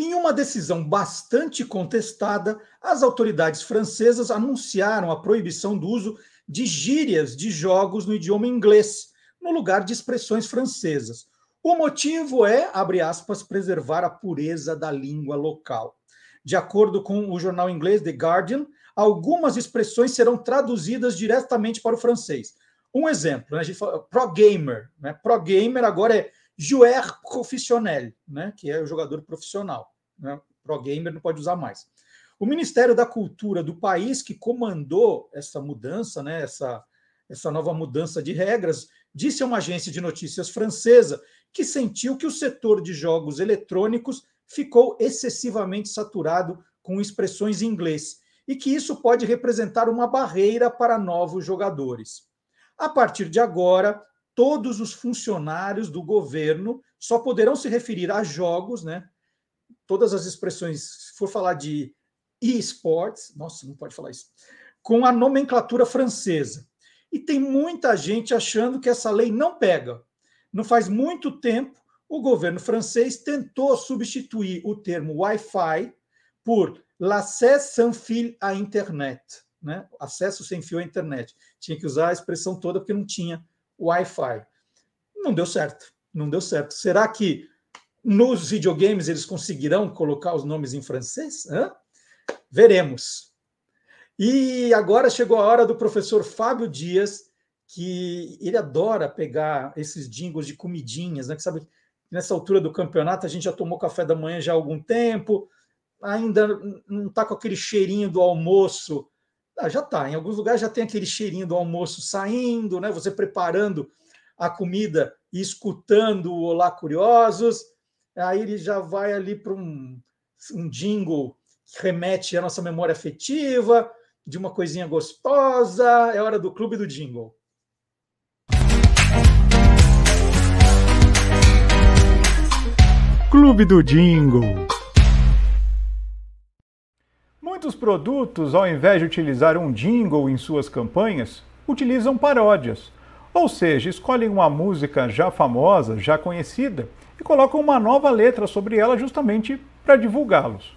[0.00, 6.16] Em uma decisão bastante contestada, as autoridades francesas anunciaram a proibição do uso
[6.48, 9.08] de gírias de jogos no idioma inglês,
[9.42, 11.26] no lugar de expressões francesas.
[11.68, 15.98] O motivo é, abre aspas, preservar a pureza da língua local.
[16.42, 18.66] De acordo com o jornal inglês The Guardian,
[18.96, 22.54] algumas expressões serão traduzidas diretamente para o francês.
[22.94, 25.12] Um exemplo, né, a gente fala pro gamer, né?
[25.12, 29.94] Pro gamer agora é joueur professionnel, né, que é o jogador profissional.
[30.18, 31.86] Né, pro gamer não pode usar mais.
[32.40, 36.82] O Ministério da Cultura do país que comandou essa mudança, né, essa,
[37.28, 41.20] essa nova mudança de regras, disse a uma agência de notícias francesa
[41.52, 48.18] que sentiu que o setor de jogos eletrônicos ficou excessivamente saturado com expressões em inglês
[48.46, 52.26] e que isso pode representar uma barreira para novos jogadores.
[52.78, 54.02] A partir de agora,
[54.34, 59.08] todos os funcionários do governo só poderão se referir a jogos, né?
[59.86, 61.94] Todas as expressões, se for falar de
[62.40, 64.26] e-sports, nossa, não pode falar isso,
[64.80, 66.66] com a nomenclatura francesa.
[67.10, 70.02] E tem muita gente achando que essa lei não pega.
[70.52, 71.78] Não faz muito tempo,
[72.08, 75.92] o governo francês tentou substituir o termo Wi-Fi
[76.42, 79.22] por l'accès sans fil à internet,
[79.62, 79.86] né?
[80.00, 81.34] Acesso sem fio à internet.
[81.60, 83.44] Tinha que usar a expressão toda porque não tinha
[83.78, 84.46] Wi-Fi.
[85.16, 86.72] Não deu certo, não deu certo.
[86.72, 87.46] Será que
[88.02, 91.44] nos videogames eles conseguirão colocar os nomes em francês?
[91.46, 91.72] Hã?
[92.50, 93.34] Veremos.
[94.18, 97.27] E agora chegou a hora do professor Fábio Dias,
[97.68, 101.36] que ele adora pegar esses jingles de comidinhas, né?
[101.36, 101.66] Que sabe
[102.10, 105.48] nessa altura do campeonato a gente já tomou café da manhã já há algum tempo,
[106.02, 106.48] ainda
[106.88, 109.06] não está com aquele cheirinho do almoço
[109.58, 110.08] Ah, já está.
[110.08, 112.90] Em alguns lugares já tem aquele cheirinho do almoço saindo, né?
[112.90, 113.90] Você preparando
[114.38, 117.62] a comida e escutando o Olá Curiosos.
[118.16, 120.00] Aí ele já vai ali para um,
[120.54, 123.90] um jingle que remete à nossa memória afetiva,
[124.26, 126.12] de uma coisinha gostosa.
[126.14, 127.37] É hora do Clube do Jingle.
[133.30, 134.66] Clube do Jingle.
[137.42, 142.90] Muitos produtos, ao invés de utilizar um jingle em suas campanhas, utilizam paródias.
[143.34, 146.88] Ou seja, escolhem uma música já famosa, já conhecida,
[147.20, 150.74] e colocam uma nova letra sobre ela justamente para divulgá-los.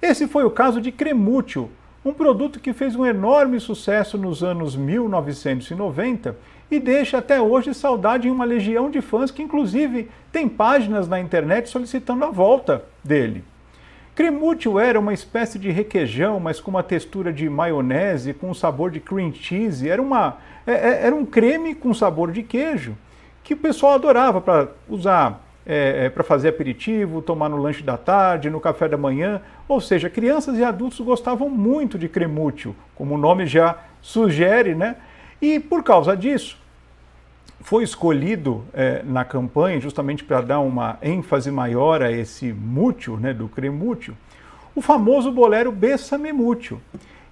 [0.00, 1.68] Esse foi o caso de Cremútil,
[2.04, 6.36] um produto que fez um enorme sucesso nos anos 1990
[6.72, 11.20] e deixa até hoje saudade em uma legião de fãs que, inclusive, tem páginas na
[11.20, 13.44] internet solicitando a volta dele.
[14.14, 18.90] Cremútil era uma espécie de requeijão, mas com uma textura de maionese, com um sabor
[18.90, 19.86] de cream cheese.
[19.86, 22.96] Era, uma, é, é, era um creme com sabor de queijo
[23.44, 27.98] que o pessoal adorava para usar é, é para fazer aperitivo, tomar no lanche da
[27.98, 29.42] tarde, no café da manhã.
[29.68, 34.96] Ou seja, crianças e adultos gostavam muito de cremútil, como o nome já sugere, né?
[35.40, 36.61] E por causa disso,
[37.62, 43.32] foi escolhido é, na campanha, justamente para dar uma ênfase maior a esse mútil, né,
[43.32, 44.14] do cremútil,
[44.74, 46.80] o famoso bolero Bessame Mútil,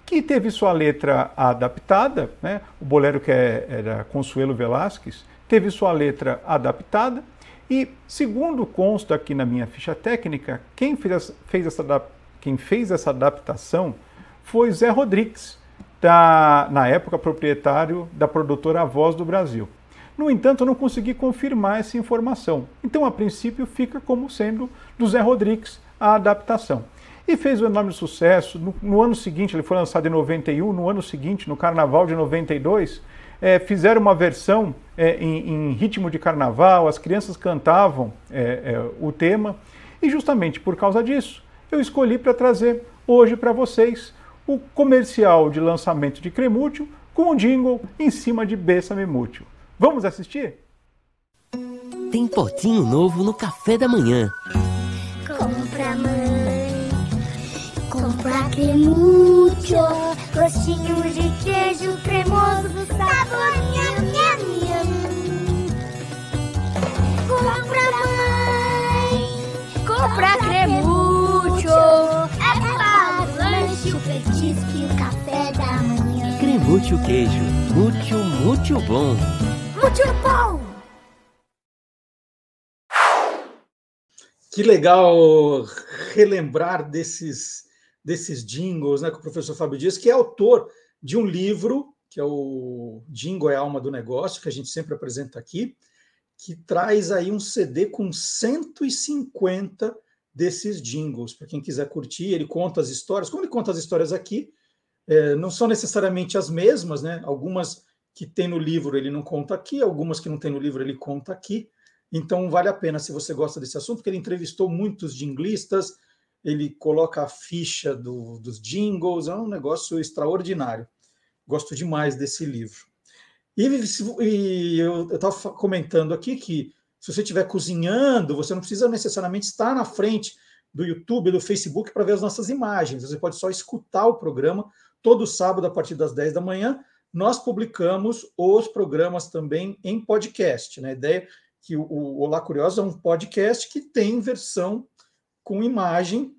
[0.07, 5.93] que teve sua letra adaptada, né, o bolero que é, era Consuelo Velasquez, teve sua
[5.93, 7.22] letra adaptada,
[7.68, 12.03] e segundo consta aqui na minha ficha técnica, quem fez, fez essa,
[12.41, 13.95] quem fez essa adaptação
[14.45, 15.59] foi Zé Rodrigues,
[16.01, 19.68] da, na época proprietário da produtora Voz do Brasil.
[20.21, 22.68] No entanto, não consegui confirmar essa informação.
[22.85, 24.68] Então, a princípio, fica como sendo
[24.99, 26.85] do Zé Rodrigues a adaptação.
[27.27, 28.59] E fez um enorme sucesso.
[28.59, 32.14] No, no ano seguinte, ele foi lançado em 91, no ano seguinte, no carnaval de
[32.14, 33.01] 92,
[33.41, 39.11] é, fizeram uma versão é, em, em, ritmo de carnaval, as crianças cantavam é, o
[39.11, 39.57] tema,
[40.03, 41.43] e justamente por causa disso,
[41.73, 44.12] eu escolhi para trazer hoje para vocês
[44.47, 49.47] o comercial de lançamento de Cremútil com um jingle em cima de Bessa Mútil.
[49.81, 50.57] Vamos assistir?
[52.12, 54.31] Tem potinho novo no café da manhã.
[55.26, 56.91] Compra mãe,
[57.89, 59.78] compra cremúcio,
[60.35, 64.89] gostinho de queijo cremoso, sabor nham, nham, nham.
[67.26, 69.16] Compra mãe,
[69.87, 71.70] compra cremúcio,
[72.37, 76.37] é para o lanche, o petisco e o café da manhã.
[76.39, 79.16] Cremúcio queijo, mútil, mútil bom.
[84.53, 85.64] Que legal
[86.12, 87.64] relembrar desses,
[88.05, 90.70] desses jingles, né, com o professor Fábio Dias, que é autor
[91.03, 94.68] de um livro, que é o Jingle é a Alma do Negócio, que a gente
[94.68, 95.74] sempre apresenta aqui,
[96.37, 99.97] que traz aí um CD com 150
[100.35, 104.12] desses jingles, para quem quiser curtir, ele conta as histórias, como ele conta as histórias
[104.12, 104.53] aqui,
[105.07, 107.20] é, não são necessariamente as mesmas, né?
[107.24, 107.85] Algumas
[108.15, 110.95] que tem no livro ele não conta aqui, algumas que não tem no livro ele
[110.95, 111.69] conta aqui.
[112.13, 115.95] Então vale a pena se você gosta desse assunto, porque ele entrevistou muitos jinglistas,
[116.45, 120.87] ele coloca a ficha do, dos jingles, é um negócio extraordinário.
[121.47, 122.91] Gosto demais desse livro.
[123.57, 123.67] E,
[124.21, 129.75] e eu estava comentando aqui que se você estiver cozinhando, você não precisa necessariamente estar
[129.75, 130.35] na frente
[130.73, 133.03] do YouTube, do Facebook para ver as nossas imagens.
[133.03, 134.71] Você pode só escutar o programa
[135.03, 136.79] todo sábado a partir das 10 da manhã
[137.13, 140.81] nós publicamos os programas também em podcast.
[140.81, 140.91] Né?
[140.91, 141.29] A ideia é
[141.63, 144.89] que o Olá Curiosa é um podcast que tem versão
[145.43, 146.37] com imagem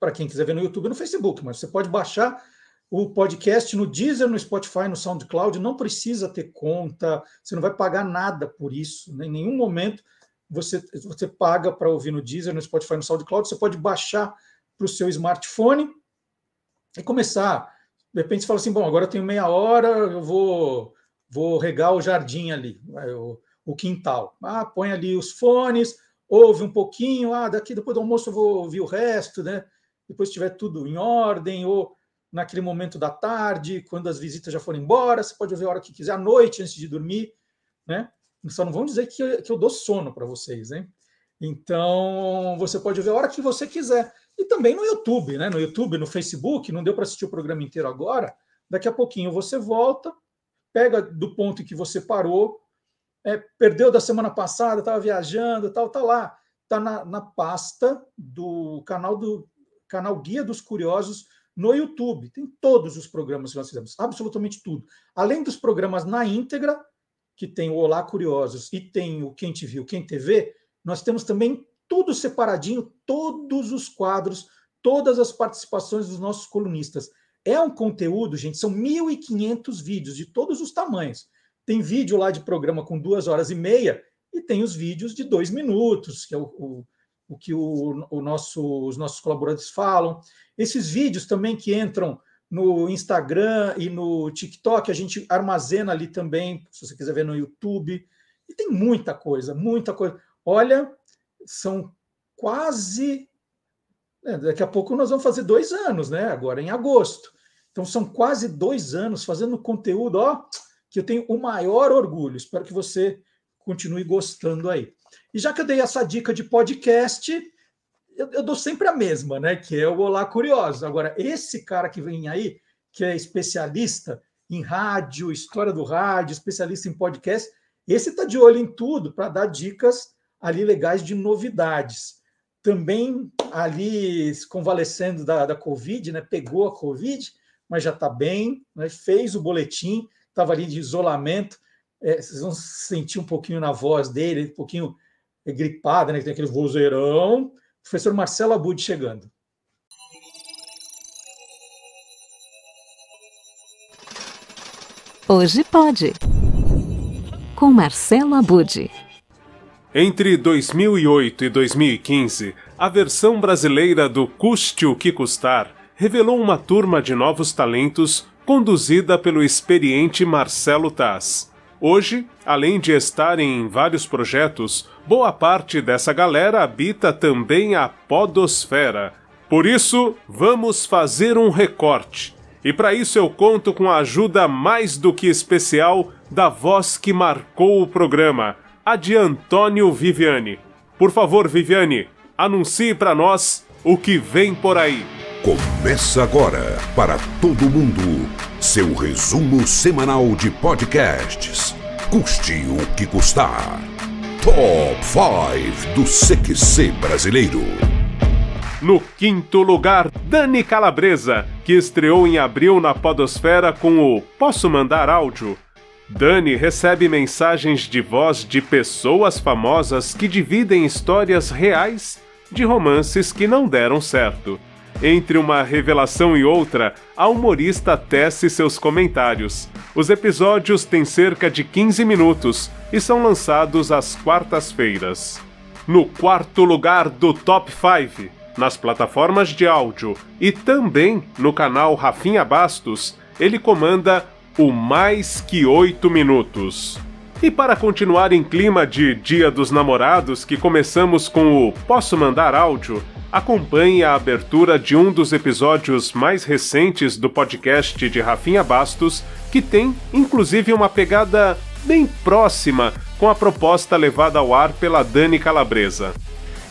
[0.00, 2.42] para quem quiser ver no YouTube e no Facebook, mas você pode baixar
[2.90, 7.74] o podcast no Deezer, no Spotify, no SoundCloud, não precisa ter conta, você não vai
[7.74, 9.26] pagar nada por isso, né?
[9.26, 10.02] em nenhum momento
[10.50, 14.34] você, você paga para ouvir no Deezer, no Spotify, no SoundCloud, você pode baixar
[14.76, 15.88] para o seu smartphone
[16.98, 17.72] e começar
[18.12, 20.94] de repente você fala assim, bom, agora eu tenho meia hora, eu vou,
[21.30, 22.80] vou regar o jardim ali,
[23.16, 24.36] o, o quintal.
[24.42, 25.96] Ah, põe ali os fones,
[26.28, 29.64] ouve um pouquinho, ah, daqui depois do almoço eu vou ouvir o resto, né?
[30.08, 31.96] Depois tiver tudo em ordem, ou
[32.30, 35.80] naquele momento da tarde, quando as visitas já forem embora, você pode ouvir a hora
[35.80, 37.32] que quiser, à noite, antes de dormir,
[37.86, 38.10] né?
[38.48, 40.90] Só não vão dizer que eu, que eu dou sono para vocês, hein?
[41.40, 44.12] Então, você pode ouvir a hora que você quiser.
[44.42, 45.48] E também no YouTube, né?
[45.48, 48.34] No YouTube, no Facebook, não deu para assistir o programa inteiro agora.
[48.68, 50.12] Daqui a pouquinho você volta,
[50.72, 52.60] pega do ponto em que você parou,
[53.24, 56.36] é, perdeu da semana passada, estava viajando, tal, tá lá,
[56.68, 59.48] tá na, na pasta do canal do
[59.86, 62.28] canal Guia dos Curiosos no YouTube.
[62.30, 64.84] Tem todos os programas que nós fizemos, absolutamente tudo.
[65.14, 66.84] Além dos programas na íntegra,
[67.36, 70.52] que tem o Olá Curiosos e tem o Quem Te Viu, Quem TV,
[70.84, 74.48] nós temos também tudo separadinho, todos os quadros,
[74.80, 77.10] todas as participações dos nossos colunistas.
[77.44, 81.28] É um conteúdo, gente, são 1.500 vídeos de todos os tamanhos.
[81.66, 85.22] Tem vídeo lá de programa com duas horas e meia e tem os vídeos de
[85.22, 86.86] dois minutos, que é o, o,
[87.28, 90.18] o que o, o nosso, os nossos colaboradores falam.
[90.56, 92.18] Esses vídeos também que entram
[92.50, 97.36] no Instagram e no TikTok, a gente armazena ali também, se você quiser ver no
[97.36, 98.02] YouTube.
[98.48, 100.18] E tem muita coisa, muita coisa.
[100.42, 100.90] Olha,
[101.46, 101.92] são
[102.36, 103.28] quase.
[104.24, 106.24] É, daqui a pouco nós vamos fazer dois anos, né?
[106.26, 107.32] Agora em agosto.
[107.70, 110.44] Então são quase dois anos fazendo conteúdo, ó,
[110.90, 112.36] que eu tenho o maior orgulho.
[112.36, 113.20] Espero que você
[113.58, 114.92] continue gostando aí.
[115.32, 117.32] E já que eu dei essa dica de podcast,
[118.16, 119.56] eu, eu dou sempre a mesma, né?
[119.56, 120.84] Que é o Olá Curiosos.
[120.84, 122.60] Agora, esse cara que vem aí,
[122.92, 127.50] que é especialista em rádio, história do rádio, especialista em podcast,
[127.88, 132.20] esse está de olho em tudo para dar dicas ali legais de novidades.
[132.60, 136.20] Também ali convalescendo da, da Covid, né?
[136.20, 137.32] Pegou a Covid,
[137.68, 138.88] mas já está bem, né?
[138.88, 141.58] fez o boletim, estava ali de isolamento.
[142.02, 144.96] É, vocês vão sentir um pouquinho na voz dele, um pouquinho
[145.46, 146.18] gripada, né?
[146.18, 147.52] Que tem aquele vozeirão.
[147.82, 149.30] Professor Marcelo Abud chegando.
[155.28, 156.12] Hoje pode.
[157.56, 158.90] Com Marcelo Abud.
[159.94, 167.02] Entre 2008 e 2015, a versão brasileira do Custe o que Custar revelou uma turma
[167.02, 171.52] de novos talentos conduzida pelo experiente Marcelo Taz.
[171.78, 179.12] Hoje, além de estar em vários projetos, boa parte dessa galera habita também a Podosfera.
[179.46, 182.34] Por isso, vamos fazer um recorte.
[182.64, 187.12] E para isso eu conto com a ajuda mais do que especial da voz que
[187.12, 190.58] marcou o programa, a de Antônio Viviane.
[190.98, 195.04] Por favor, Viviane, anuncie para nós o que vem por aí.
[195.42, 198.28] Começa agora, para todo mundo,
[198.60, 201.74] seu resumo semanal de podcasts.
[202.10, 203.80] Custe o que custar.
[204.42, 207.62] Top 5 do CQC brasileiro.
[208.80, 215.08] No quinto lugar, Dani Calabresa, que estreou em abril na Podosfera com o Posso Mandar
[215.08, 215.56] Áudio?
[216.14, 223.46] Dani recebe mensagens de voz de pessoas famosas que dividem histórias reais de romances que
[223.46, 224.60] não deram certo.
[225.02, 229.68] Entre uma revelação e outra, a humorista tece seus comentários.
[229.94, 235.40] Os episódios têm cerca de 15 minutos e são lançados às quartas-feiras.
[235.88, 242.44] No quarto lugar do Top 5, nas plataformas de áudio e também no canal Rafinha
[242.44, 244.26] Bastos, ele comanda
[244.58, 246.98] o Mais Que Oito Minutos.
[247.42, 252.54] E para continuar em clima de Dia dos Namorados, que começamos com o Posso Mandar
[252.54, 259.24] Áudio, acompanhe a abertura de um dos episódios mais recentes do podcast de Rafinha Bastos,
[259.50, 265.38] que tem inclusive uma pegada bem próxima com a proposta levada ao ar pela Dani
[265.38, 266.12] Calabresa.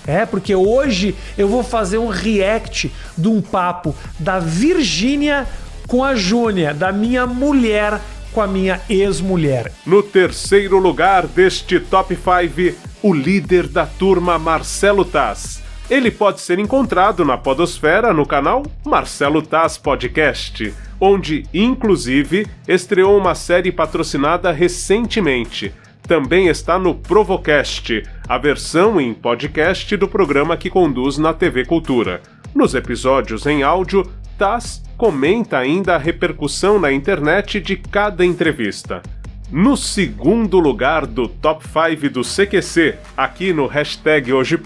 [0.06, 5.48] É, porque hoje eu vou fazer um react de um papo da Virgínia
[5.92, 8.00] com a Júnia, da minha mulher
[8.32, 9.74] com a minha ex-mulher.
[9.86, 16.58] No terceiro lugar deste top 5, o líder da turma Marcelo Taz ele pode ser
[16.58, 25.74] encontrado na Podosfera no canal Marcelo Taz Podcast, onde, inclusive, estreou uma série patrocinada recentemente.
[26.08, 32.22] Também está no Provocast, a versão em podcast do programa que conduz na TV Cultura.
[32.56, 34.10] Nos episódios em áudio,
[34.42, 39.04] Taz comenta ainda a repercussão na internet de cada entrevista.
[39.52, 44.60] No segundo lugar do Top 5 do CQC, aqui no hashtag Hoje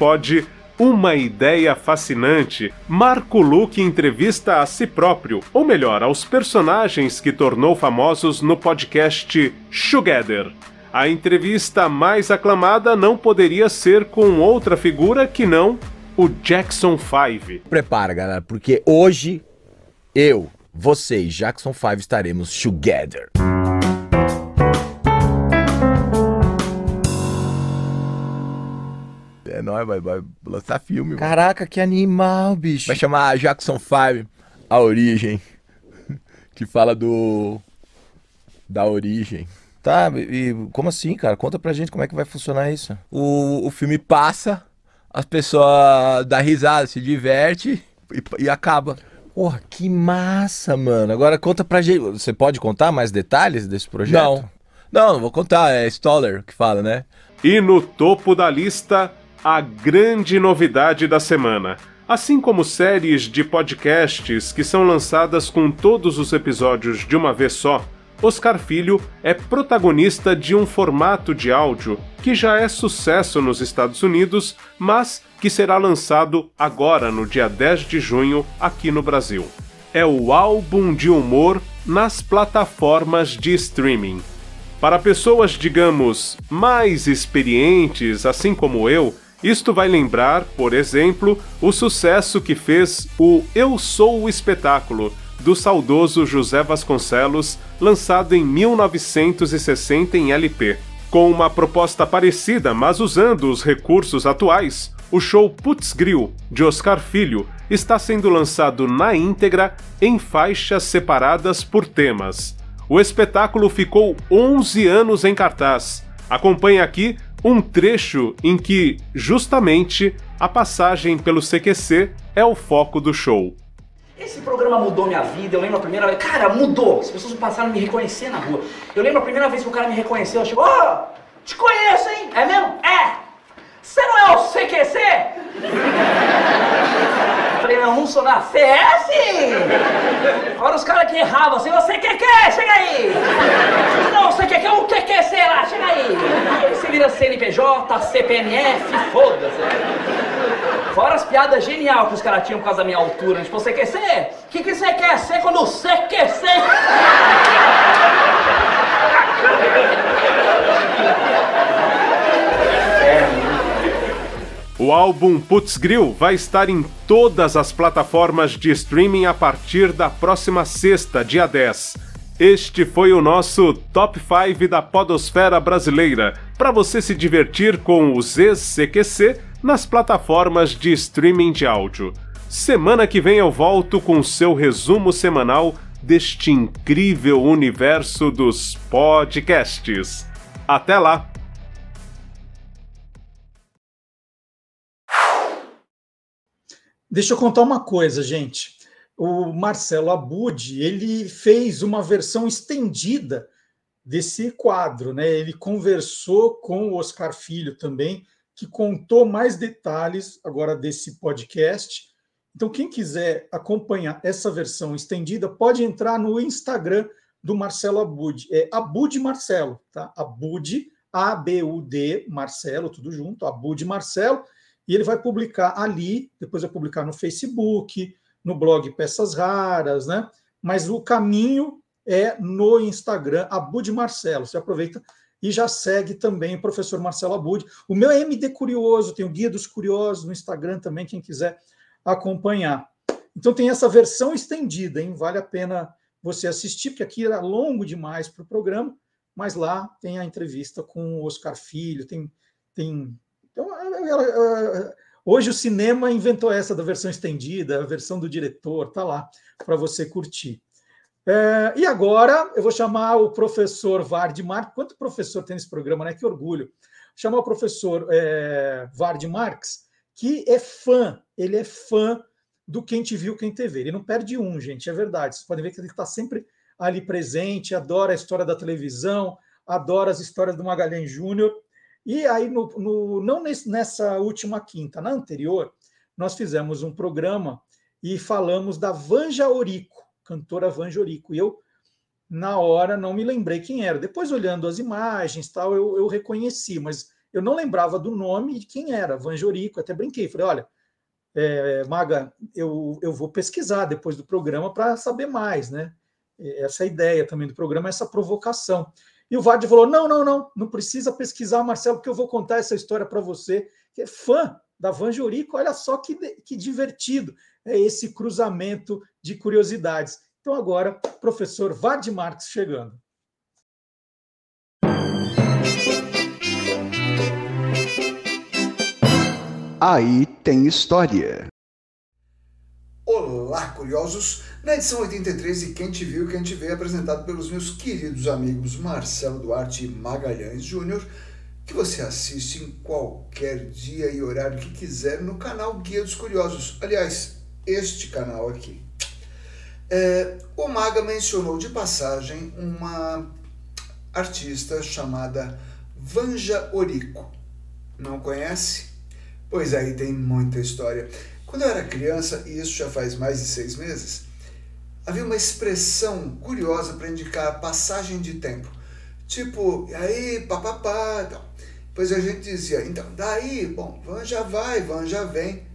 [0.80, 2.74] uma ideia fascinante.
[2.88, 9.54] Marco Luque entrevista a si próprio, ou melhor, aos personagens que tornou famosos no podcast
[9.92, 10.54] Together.
[10.94, 15.78] A entrevista mais aclamada não poderia ser com outra figura que não
[16.18, 17.68] o Jackson 5.
[17.70, 19.42] Prepara, galera, porque hoje
[20.16, 23.30] eu, você e Jackson 5 estaremos together.
[29.46, 31.10] É nóis, vai, vai lançar filme.
[31.12, 31.20] mano.
[31.20, 32.88] Caraca, que animal, bicho.
[32.88, 34.26] Vai chamar Jackson 5,
[34.70, 35.42] A Origem.
[36.56, 37.60] Que fala do.
[38.68, 39.46] Da origem.
[39.84, 41.36] Tá, e como assim, cara?
[41.36, 42.98] Conta pra gente como é que vai funcionar isso.
[43.12, 44.64] O, o filme passa,
[45.14, 48.98] as pessoas dão risada, se diverte e, e acaba.
[49.36, 51.12] Porra, que massa, mano.
[51.12, 52.00] Agora conta pra gente.
[52.00, 54.24] Você pode contar mais detalhes desse projeto?
[54.24, 54.50] Não.
[54.90, 55.72] Não, não vou contar.
[55.72, 57.04] É Stoller que fala, né?
[57.44, 59.12] E no topo da lista,
[59.44, 61.76] a grande novidade da semana.
[62.08, 67.52] Assim como séries de podcasts que são lançadas com todos os episódios de uma vez
[67.52, 67.84] só,
[68.22, 74.02] Oscar Filho é protagonista de um formato de áudio que já é sucesso nos Estados
[74.02, 79.46] Unidos, mas que será lançado agora no dia 10 de junho aqui no Brasil.
[79.94, 84.24] É o álbum de humor nas plataformas de streaming.
[84.82, 92.42] Para pessoas, digamos, mais experientes, assim como eu, isto vai lembrar, por exemplo, o sucesso
[92.42, 100.32] que fez o Eu Sou o Espetáculo, do saudoso José Vasconcelos, lançado em 1960 em
[100.32, 100.76] LP.
[101.12, 107.00] Com uma proposta parecida, mas usando os recursos atuais, o show Putz Grill, de Oscar
[107.00, 112.56] Filho, está sendo lançado na íntegra em faixas separadas por temas.
[112.88, 116.04] O espetáculo ficou 11 anos em cartaz.
[116.30, 123.14] Acompanhe aqui um trecho em que, justamente, a passagem pelo CQC é o foco do
[123.14, 123.56] show.
[124.18, 125.58] Esse programa mudou minha vida.
[125.58, 126.18] Eu lembro a primeira vez.
[126.18, 127.02] Cara, mudou.
[127.02, 128.62] As pessoas passaram a me reconhecer na rua.
[128.96, 130.42] Eu lembro a primeira vez que o cara me reconheceu.
[130.42, 131.04] Eu chegou, oh,
[131.44, 132.30] te conheço, hein?
[132.34, 132.68] É mesmo?
[132.84, 133.25] É!
[133.96, 135.00] Você não é o CQC?
[137.62, 139.54] Falei, não, não sou é sim!
[140.58, 142.52] Agora os caras que erravam assim, você quer que?
[142.52, 143.14] Chega aí!
[144.14, 144.68] Não, você quer que?
[144.68, 145.66] O que quer ser lá?
[145.66, 146.18] Chega aí!
[146.62, 148.84] Aí você vira CNPJ, CPNF,
[149.14, 149.62] foda-se.
[150.94, 153.44] Fora as piadas genial que os caras tinham por causa da minha altura.
[153.44, 154.34] Tipo, você quer ser?
[154.44, 156.62] O que, que você quer ser quando você quer ser?
[164.78, 170.10] O álbum Putz Grill vai estar em todas as plataformas de streaming a partir da
[170.10, 171.96] próxima sexta, dia 10.
[172.38, 178.38] Este foi o nosso Top 5 da Podosfera Brasileira, para você se divertir com os
[178.38, 182.12] ex-CQC nas plataformas de streaming de áudio.
[182.50, 185.74] Semana que vem eu volto com seu resumo semanal
[186.04, 190.28] deste incrível universo dos podcasts.
[190.68, 191.30] Até lá!
[197.10, 198.78] Deixa eu contar uma coisa, gente.
[199.18, 203.48] O Marcelo Abud, ele fez uma versão estendida
[204.04, 205.28] desse quadro, né?
[205.28, 208.26] Ele conversou com o Oscar Filho também,
[208.56, 212.10] que contou mais detalhes agora desse podcast.
[212.56, 217.08] Então, quem quiser acompanhar essa versão estendida, pode entrar no Instagram
[217.44, 218.48] do Marcelo Abud.
[218.52, 220.12] É Abud Marcelo, tá?
[220.18, 224.44] Abud, A-B-U-D, Marcelo, tudo junto, Abud Marcelo
[224.88, 230.30] e ele vai publicar ali, depois vai publicar no Facebook, no blog Peças Raras, né?
[230.62, 234.46] Mas o caminho é no Instagram, Abud Marcelo.
[234.46, 235.02] Você aproveita
[235.42, 237.66] e já segue também o professor Marcelo Abud.
[237.88, 241.60] O meu é MD Curioso, tem o Guia dos Curiosos no Instagram também, quem quiser
[242.04, 242.88] acompanhar.
[243.36, 245.14] Então tem essa versão estendida, hein?
[245.14, 248.96] Vale a pena você assistir, porque aqui era longo demais para o programa,
[249.36, 252.32] mas lá tem a entrevista com o Oscar Filho, tem,
[252.74, 253.20] tem
[255.26, 259.30] hoje o cinema inventou essa da versão estendida, a versão do diretor, tá lá
[259.66, 260.62] para você curtir.
[261.28, 264.40] É, e agora eu vou chamar o professor Vard.
[264.76, 266.14] Quanto professor tem nesse programa, né?
[266.14, 266.72] Que orgulho.
[267.16, 269.24] Chamar o professor é, Vard
[270.16, 272.24] que é fã, ele é fã
[272.68, 273.82] do Quem Te Viu, Quem Te Vê.
[273.82, 275.36] Ele não perde um, gente, é verdade.
[275.36, 276.46] Vocês podem ver que ele está sempre
[276.80, 279.38] ali presente, adora a história da televisão,
[279.68, 281.52] adora as histórias do Magalhães Júnior.
[282.06, 285.74] E aí, no, no, não nessa última quinta, na anterior,
[286.16, 287.62] nós fizemos um programa
[288.02, 291.34] e falamos da Vanja Orico, cantora Vanja Orico.
[291.34, 291.58] E eu,
[292.30, 293.98] na hora, não me lembrei quem era.
[293.98, 298.68] Depois, olhando as imagens, tal, eu, eu reconheci, mas eu não lembrava do nome de
[298.68, 299.80] quem era, Vanja Orico.
[299.80, 300.68] Até brinquei, falei: olha,
[301.34, 305.94] é, Maga, eu, eu vou pesquisar depois do programa para saber mais, né?
[306.40, 308.92] Essa é a ideia também do programa, essa provocação.
[309.30, 312.58] E o Vard falou: não, não, não, não precisa pesquisar, Marcelo, porque eu vou contar
[312.58, 315.58] essa história para você, que é fã da Van Jorico.
[315.58, 320.20] Olha só que, que divertido é esse cruzamento de curiosidades.
[320.42, 323.00] Então, agora, professor Vard Marques chegando.
[329.82, 331.48] Aí tem história.
[333.06, 334.44] Olá, curiosos!
[334.66, 338.76] Na edição 83 de Quem Te Viu, Quem Te Vê, apresentado pelos meus queridos amigos
[338.78, 341.06] Marcelo Duarte e Magalhães Júnior,
[341.68, 346.80] que você assiste em qualquer dia e horário que quiser no canal Guia dos Curiosos.
[346.82, 348.82] Aliás, este canal aqui.
[349.88, 353.32] É, o Maga mencionou de passagem uma
[354.12, 355.60] artista chamada
[355.96, 357.32] Vanja Orico.
[358.00, 358.86] Não conhece?
[359.48, 361.08] Pois aí tem muita história.
[361.46, 364.25] Quando eu era criança, e isso já faz mais de seis meses,
[365.06, 368.68] havia uma expressão curiosa para indicar passagem de tempo.
[369.28, 371.46] Tipo, e aí, papapá, tal.
[371.94, 375.66] Pois a gente dizia, então, daí, bom, Vanja vai, Vanja vem.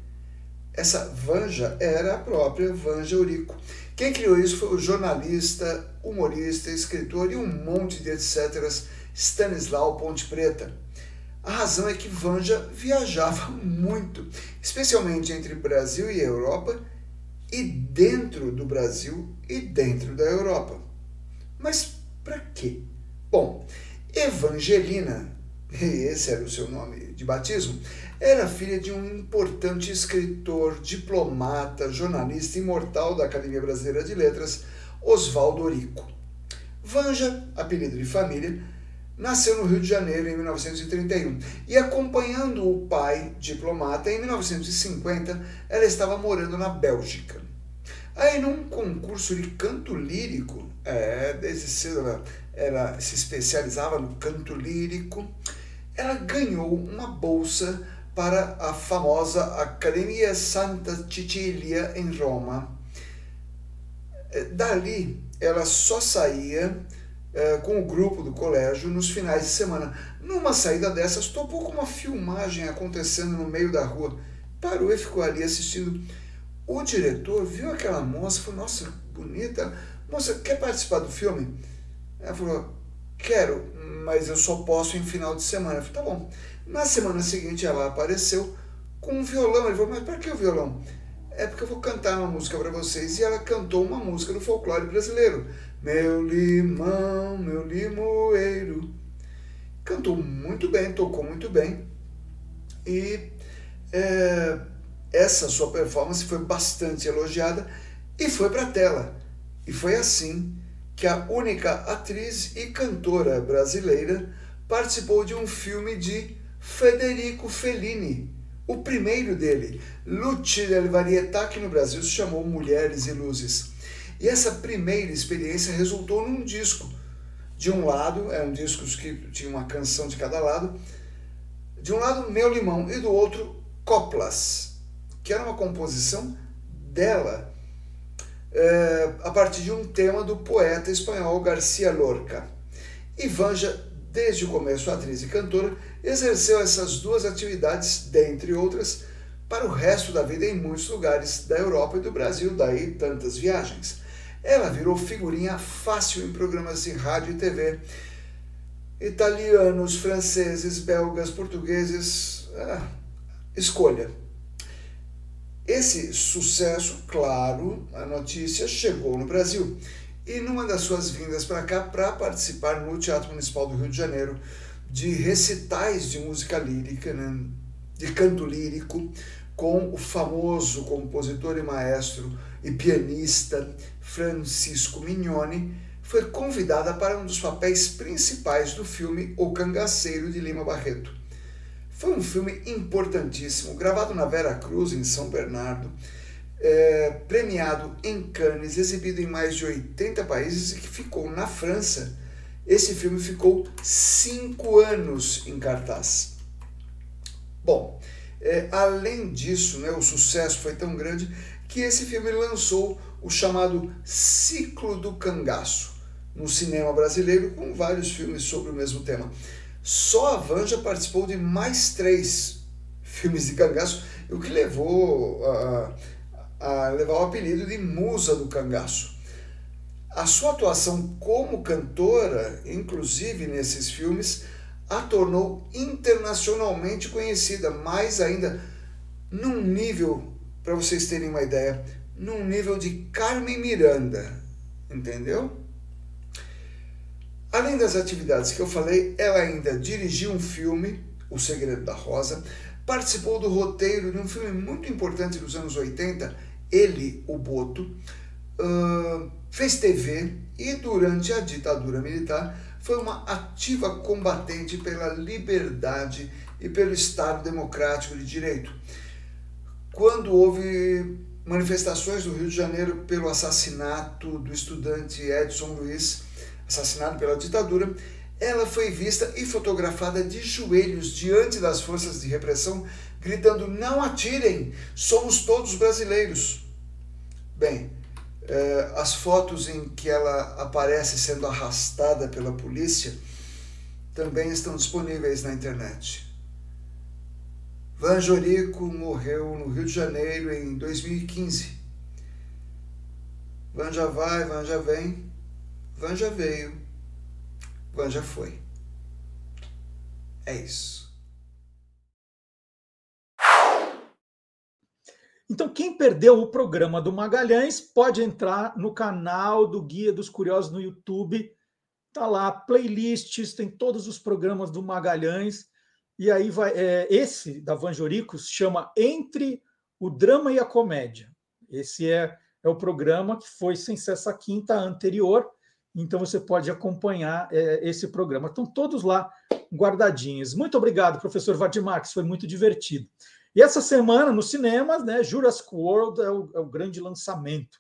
[0.73, 3.57] Essa Vanja era a própria Vanja Eurico.
[3.97, 8.71] Quem criou isso foi o jornalista, humorista, escritor e um monte de etc.
[9.15, 10.73] Stanislau Ponte Preta.
[11.43, 14.27] A razão é que Vanja viajava muito,
[14.61, 16.79] especialmente entre Brasil e Europa,
[17.53, 20.81] e dentro do Brasil e dentro da Europa.
[21.59, 21.93] Mas
[22.23, 22.81] para quê?
[23.31, 23.67] Bom,
[24.15, 25.37] Evangelina,
[25.73, 27.81] esse era o seu nome de batismo,
[28.19, 34.65] era filha de um importante escritor, diplomata, jornalista imortal da Academia Brasileira de Letras,
[35.03, 36.07] Oswaldo Orico.
[36.83, 38.63] Vanja, apelido de família,
[39.21, 45.85] nasceu no Rio de Janeiro em 1931 e, acompanhando o pai, diplomata, em 1950 ela
[45.85, 47.41] estava morando na Bélgica.
[48.17, 54.55] Aí, num concurso de canto lírico, é, desde cedo ela, ela se especializava no canto
[54.55, 55.31] lírico,
[55.95, 62.75] ela ganhou uma bolsa para a famosa Academia Santa Cecilia em Roma.
[64.33, 66.77] É, dali, ela só saía
[67.33, 69.97] é, com o grupo do colégio nos finais de semana.
[70.21, 74.19] Numa saída dessas, topou com uma filmagem acontecendo no meio da rua.
[74.61, 76.01] Parou e ficou ali assistindo.
[76.67, 79.73] O diretor viu aquela moça e falou: Nossa, bonita.
[80.09, 81.59] Moça, quer participar do filme?
[82.21, 82.75] Ela falou:
[83.19, 83.73] Quero,
[84.05, 85.77] mas eu só posso em final de semana.
[85.77, 86.31] Eu falei: Tá bom.
[86.67, 88.55] Na semana seguinte, ela apareceu
[89.01, 89.67] com um violão.
[89.67, 90.81] Ele falou: Mas para que o violão?
[91.33, 93.19] É porque eu vou cantar uma música para vocês.
[93.19, 95.47] E ela cantou uma música do folclore brasileiro.
[95.83, 98.95] Meu limão, meu limoeiro.
[99.83, 101.89] Cantou muito bem, tocou muito bem.
[102.87, 103.31] E
[103.91, 104.59] é,
[105.11, 107.67] essa sua performance foi bastante elogiada
[108.19, 109.17] e foi para a tela.
[109.67, 110.55] E foi assim
[110.95, 114.35] que a única atriz e cantora brasileira
[114.69, 118.31] participou de um filme de Federico Fellini,
[118.67, 123.70] o primeiro dele, Luce del Varietà, que no Brasil se chamou Mulheres e Luzes.
[124.21, 126.87] E essa primeira experiência resultou num disco.
[127.57, 130.79] De um lado, eram discos que tinham uma canção de cada lado.
[131.81, 134.75] De um lado, Meu Limão, e do outro, Coplas,
[135.25, 136.37] que era uma composição
[136.71, 137.51] dela,
[138.53, 142.47] é, a partir de um tema do poeta espanhol Garcia Lorca.
[143.17, 149.05] E Vanja, desde o começo atriz e cantora, exerceu essas duas atividades, dentre outras,
[149.49, 153.39] para o resto da vida em muitos lugares da Europa e do Brasil, daí tantas
[153.39, 154.00] viagens.
[154.43, 157.79] Ela virou figurinha fácil em programas de rádio e TV.
[159.01, 162.49] Italianos, franceses, belgas, portugueses.
[162.57, 162.89] Ah,
[163.57, 164.11] escolha.
[165.67, 169.79] Esse sucesso, claro, a notícia chegou no Brasil.
[170.27, 173.97] E numa das suas vindas para cá, para participar no Teatro Municipal do Rio de
[173.97, 174.39] Janeiro
[174.91, 177.47] de recitais de música lírica, né,
[177.97, 179.13] de canto lírico,
[179.55, 183.69] com o famoso compositor e maestro e pianista
[184.11, 190.65] Francisco Mignoni, foi convidada para um dos papéis principais do filme O Cangaceiro de Lima
[190.65, 191.15] Barreto.
[191.91, 195.93] Foi um filme importantíssimo, gravado na Vera Cruz, em São Bernardo,
[196.59, 202.19] é, premiado em Cannes, exibido em mais de 80 países e que ficou na França.
[202.67, 206.39] Esse filme ficou cinco anos em cartaz.
[207.63, 208.01] Bom,
[208.41, 211.31] é, além disso, né, o sucesso foi tão grande
[211.71, 215.95] que esse filme lançou o chamado Ciclo do Cangaço
[216.35, 219.31] no cinema brasileiro, com vários filmes sobre o mesmo tema.
[219.83, 222.65] Só a Vanja participou de mais três
[223.03, 225.97] filmes de cangaço, o que levou a,
[226.59, 229.19] a levar o apelido de Musa do Cangaço.
[230.11, 234.45] A sua atuação como cantora, inclusive nesses filmes,
[234.89, 238.61] a tornou internacionalmente conhecida, mais ainda
[239.31, 241.85] num nível, para vocês terem uma ideia,
[242.17, 244.41] num nível de Carmen Miranda,
[244.91, 245.59] entendeu?
[247.53, 252.45] Além das atividades que eu falei, ela ainda dirigiu um filme, O Segredo da Rosa,
[252.87, 256.35] participou do roteiro de um filme muito importante dos anos 80,
[256.71, 257.83] Ele, o Boto,
[258.61, 266.31] uh, fez TV e durante a ditadura militar foi uma ativa combatente pela liberdade
[266.61, 268.73] e pelo Estado democrático de direito.
[269.93, 276.23] Quando houve manifestações do Rio de Janeiro pelo assassinato do estudante Edson Luiz,
[276.69, 277.93] assassinado pela ditadura,
[278.39, 282.87] ela foi vista e fotografada de joelhos diante das forças de repressão,
[283.21, 286.65] gritando: Não atirem, somos todos brasileiros.
[287.57, 287.91] Bem,
[288.49, 293.13] eh, as fotos em que ela aparece sendo arrastada pela polícia
[294.15, 296.30] também estão disponíveis na internet.
[298.01, 301.79] Van Jorico morreu no Rio de Janeiro em 2015.
[303.75, 305.31] Van já vai, Van já vem,
[305.99, 306.81] Van já veio,
[307.93, 308.59] Van já foi.
[310.47, 311.15] É isso.
[315.51, 320.73] Então, quem perdeu o programa do Magalhães pode entrar no canal do Guia dos Curiosos
[320.73, 321.55] no YouTube.
[322.15, 325.70] Tá lá, playlists, tem todos os programas do Magalhães.
[326.21, 326.71] E aí vai.
[326.73, 329.63] É, esse da Vanjorico se chama Entre
[329.99, 331.35] o Drama e a Comédia.
[331.71, 335.51] Esse é, é o programa que foi sem ser essa quinta anterior.
[335.97, 338.49] Então você pode acompanhar é, esse programa.
[338.49, 339.33] Estão todos lá
[339.75, 340.53] guardadinhos.
[340.53, 343.09] Muito obrigado, professor Vadimax, foi muito divertido.
[343.57, 347.79] E essa semana, nos cinemas, né, Jurassic World é o, é o grande lançamento.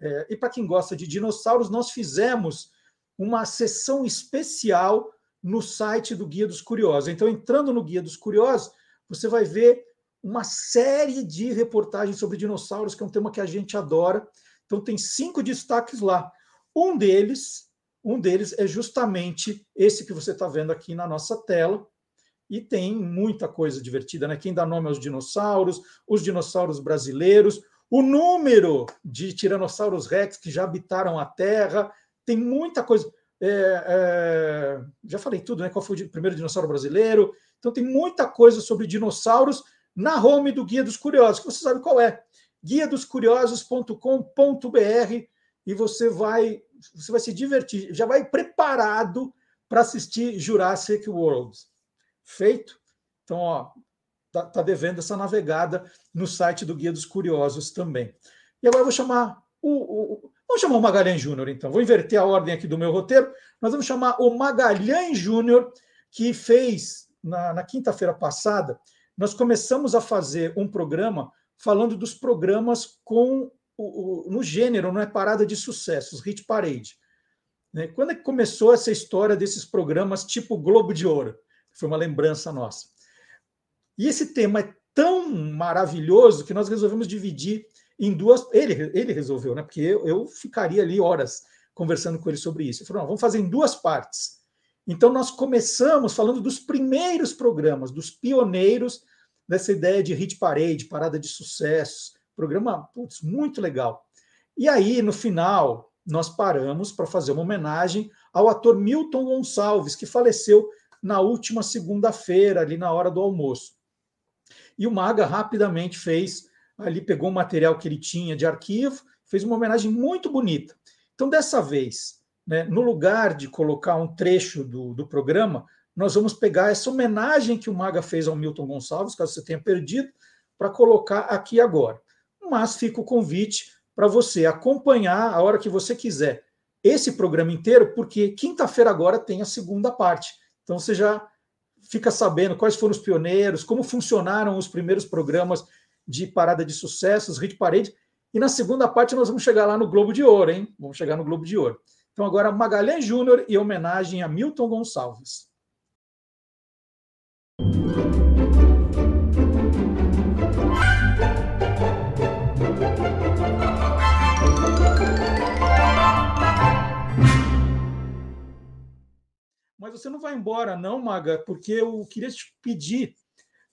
[0.00, 2.70] É, e para quem gosta de dinossauros, nós fizemos
[3.18, 5.12] uma sessão especial
[5.42, 7.08] no site do Guia dos Curiosos.
[7.08, 8.72] Então, entrando no Guia dos Curiosos,
[9.08, 9.84] você vai ver
[10.22, 14.26] uma série de reportagens sobre dinossauros, que é um tema que a gente adora.
[14.66, 16.30] Então, tem cinco destaques lá.
[16.74, 17.68] Um deles,
[18.04, 21.86] um deles é justamente esse que você está vendo aqui na nossa tela,
[22.48, 24.36] e tem muita coisa divertida, né?
[24.36, 30.64] Quem dá nome aos dinossauros, os dinossauros brasileiros, o número de tiranossauros rex que já
[30.64, 31.90] habitaram a Terra,
[32.26, 33.10] tem muita coisa.
[33.44, 35.68] É, é, já falei tudo, né?
[35.68, 37.34] Qual foi o primeiro dinossauro brasileiro?
[37.58, 39.64] Então tem muita coisa sobre dinossauros
[39.96, 42.22] na home do Guia dos Curiosos, que você sabe qual é.
[42.62, 45.26] guia guiadoscuriosos.com.br
[45.66, 46.62] e você vai
[46.94, 49.34] você vai se divertir, já vai preparado
[49.68, 51.56] para assistir Jurassic World
[52.22, 52.80] feito.
[53.24, 53.72] Então, ó,
[54.30, 58.14] tá, tá, devendo essa navegada no site do Guia dos Curiosos também.
[58.62, 61.70] E agora eu vou chamar o, o vamos chamar o Magalhães Júnior, então.
[61.70, 63.32] Vou inverter a ordem aqui do meu roteiro.
[63.60, 65.72] Nós vamos chamar o Magalhães Júnior,
[66.10, 68.78] que fez na, na quinta-feira passada.
[69.16, 75.00] Nós começamos a fazer um programa falando dos programas com o, o, no gênero, não
[75.00, 76.98] é parada de sucessos, hit parade.
[77.72, 77.86] Né?
[77.88, 81.34] Quando é que começou essa história desses programas tipo Globo de Ouro?
[81.72, 82.88] Foi uma lembrança nossa.
[83.96, 87.64] E esse tema é tão maravilhoso que nós resolvemos dividir
[88.02, 88.46] em duas.
[88.52, 89.62] Ele, ele resolveu, né?
[89.62, 91.42] Porque eu, eu ficaria ali horas
[91.72, 92.82] conversando com ele sobre isso.
[92.82, 94.42] Ele falou: vamos fazer em duas partes.
[94.86, 99.02] Então, nós começamos falando dos primeiros programas, dos pioneiros
[99.48, 102.12] dessa ideia de hit parade, parada de sucesso.
[102.34, 104.04] Programa putz, muito legal.
[104.58, 110.06] E aí, no final, nós paramos para fazer uma homenagem ao ator Milton Gonçalves, que
[110.06, 110.68] faleceu
[111.00, 113.74] na última segunda-feira, ali na hora do almoço.
[114.76, 116.48] E o Maga rapidamente fez,
[116.86, 120.74] ali pegou o material que ele tinha de arquivo, fez uma homenagem muito bonita.
[121.14, 125.64] Então, dessa vez, né, no lugar de colocar um trecho do, do programa,
[125.94, 129.60] nós vamos pegar essa homenagem que o Maga fez ao Milton Gonçalves, caso você tenha
[129.60, 130.08] perdido,
[130.58, 132.00] para colocar aqui agora.
[132.50, 136.44] Mas fica o convite para você acompanhar a hora que você quiser
[136.82, 140.32] esse programa inteiro, porque quinta-feira agora tem a segunda parte.
[140.64, 141.26] Então você já
[141.88, 145.64] fica sabendo quais foram os pioneiros, como funcionaram os primeiros programas
[146.06, 147.94] de parada de sucessos, hit parade.
[148.34, 150.74] E na segunda parte nós vamos chegar lá no Globo de Ouro, hein?
[150.78, 151.78] Vamos chegar no Globo de Ouro.
[152.12, 155.50] Então agora Magalhães Júnior e homenagem a Milton Gonçalves.
[169.78, 173.14] Mas você não vai embora, não, Maga, porque eu queria te pedir.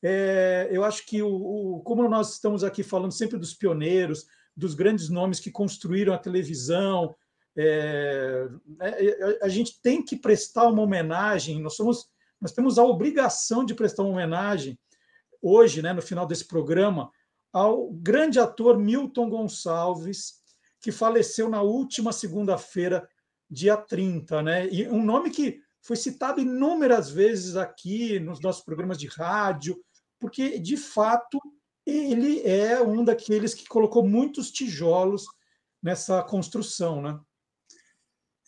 [0.02, 4.74] É, eu acho que, o, o, como nós estamos aqui falando sempre dos pioneiros, dos
[4.74, 7.16] grandes nomes que construíram a televisão,
[7.58, 8.48] é,
[8.82, 11.62] é, a gente tem que prestar uma homenagem.
[11.62, 12.08] Nós somos,
[12.40, 14.80] nós temos a obrigação de prestar uma homenagem
[15.42, 17.12] hoje, né, no final desse programa,
[17.52, 20.40] ao grande ator Milton Gonçalves,
[20.82, 23.08] que faleceu na última segunda-feira,
[23.50, 24.68] dia 30, né?
[24.70, 29.78] E um nome que foi citado inúmeras vezes aqui nos nossos programas de rádio,
[30.20, 31.40] porque, de fato,
[31.86, 35.26] ele é um daqueles que colocou muitos tijolos
[35.82, 37.20] nessa construção, né?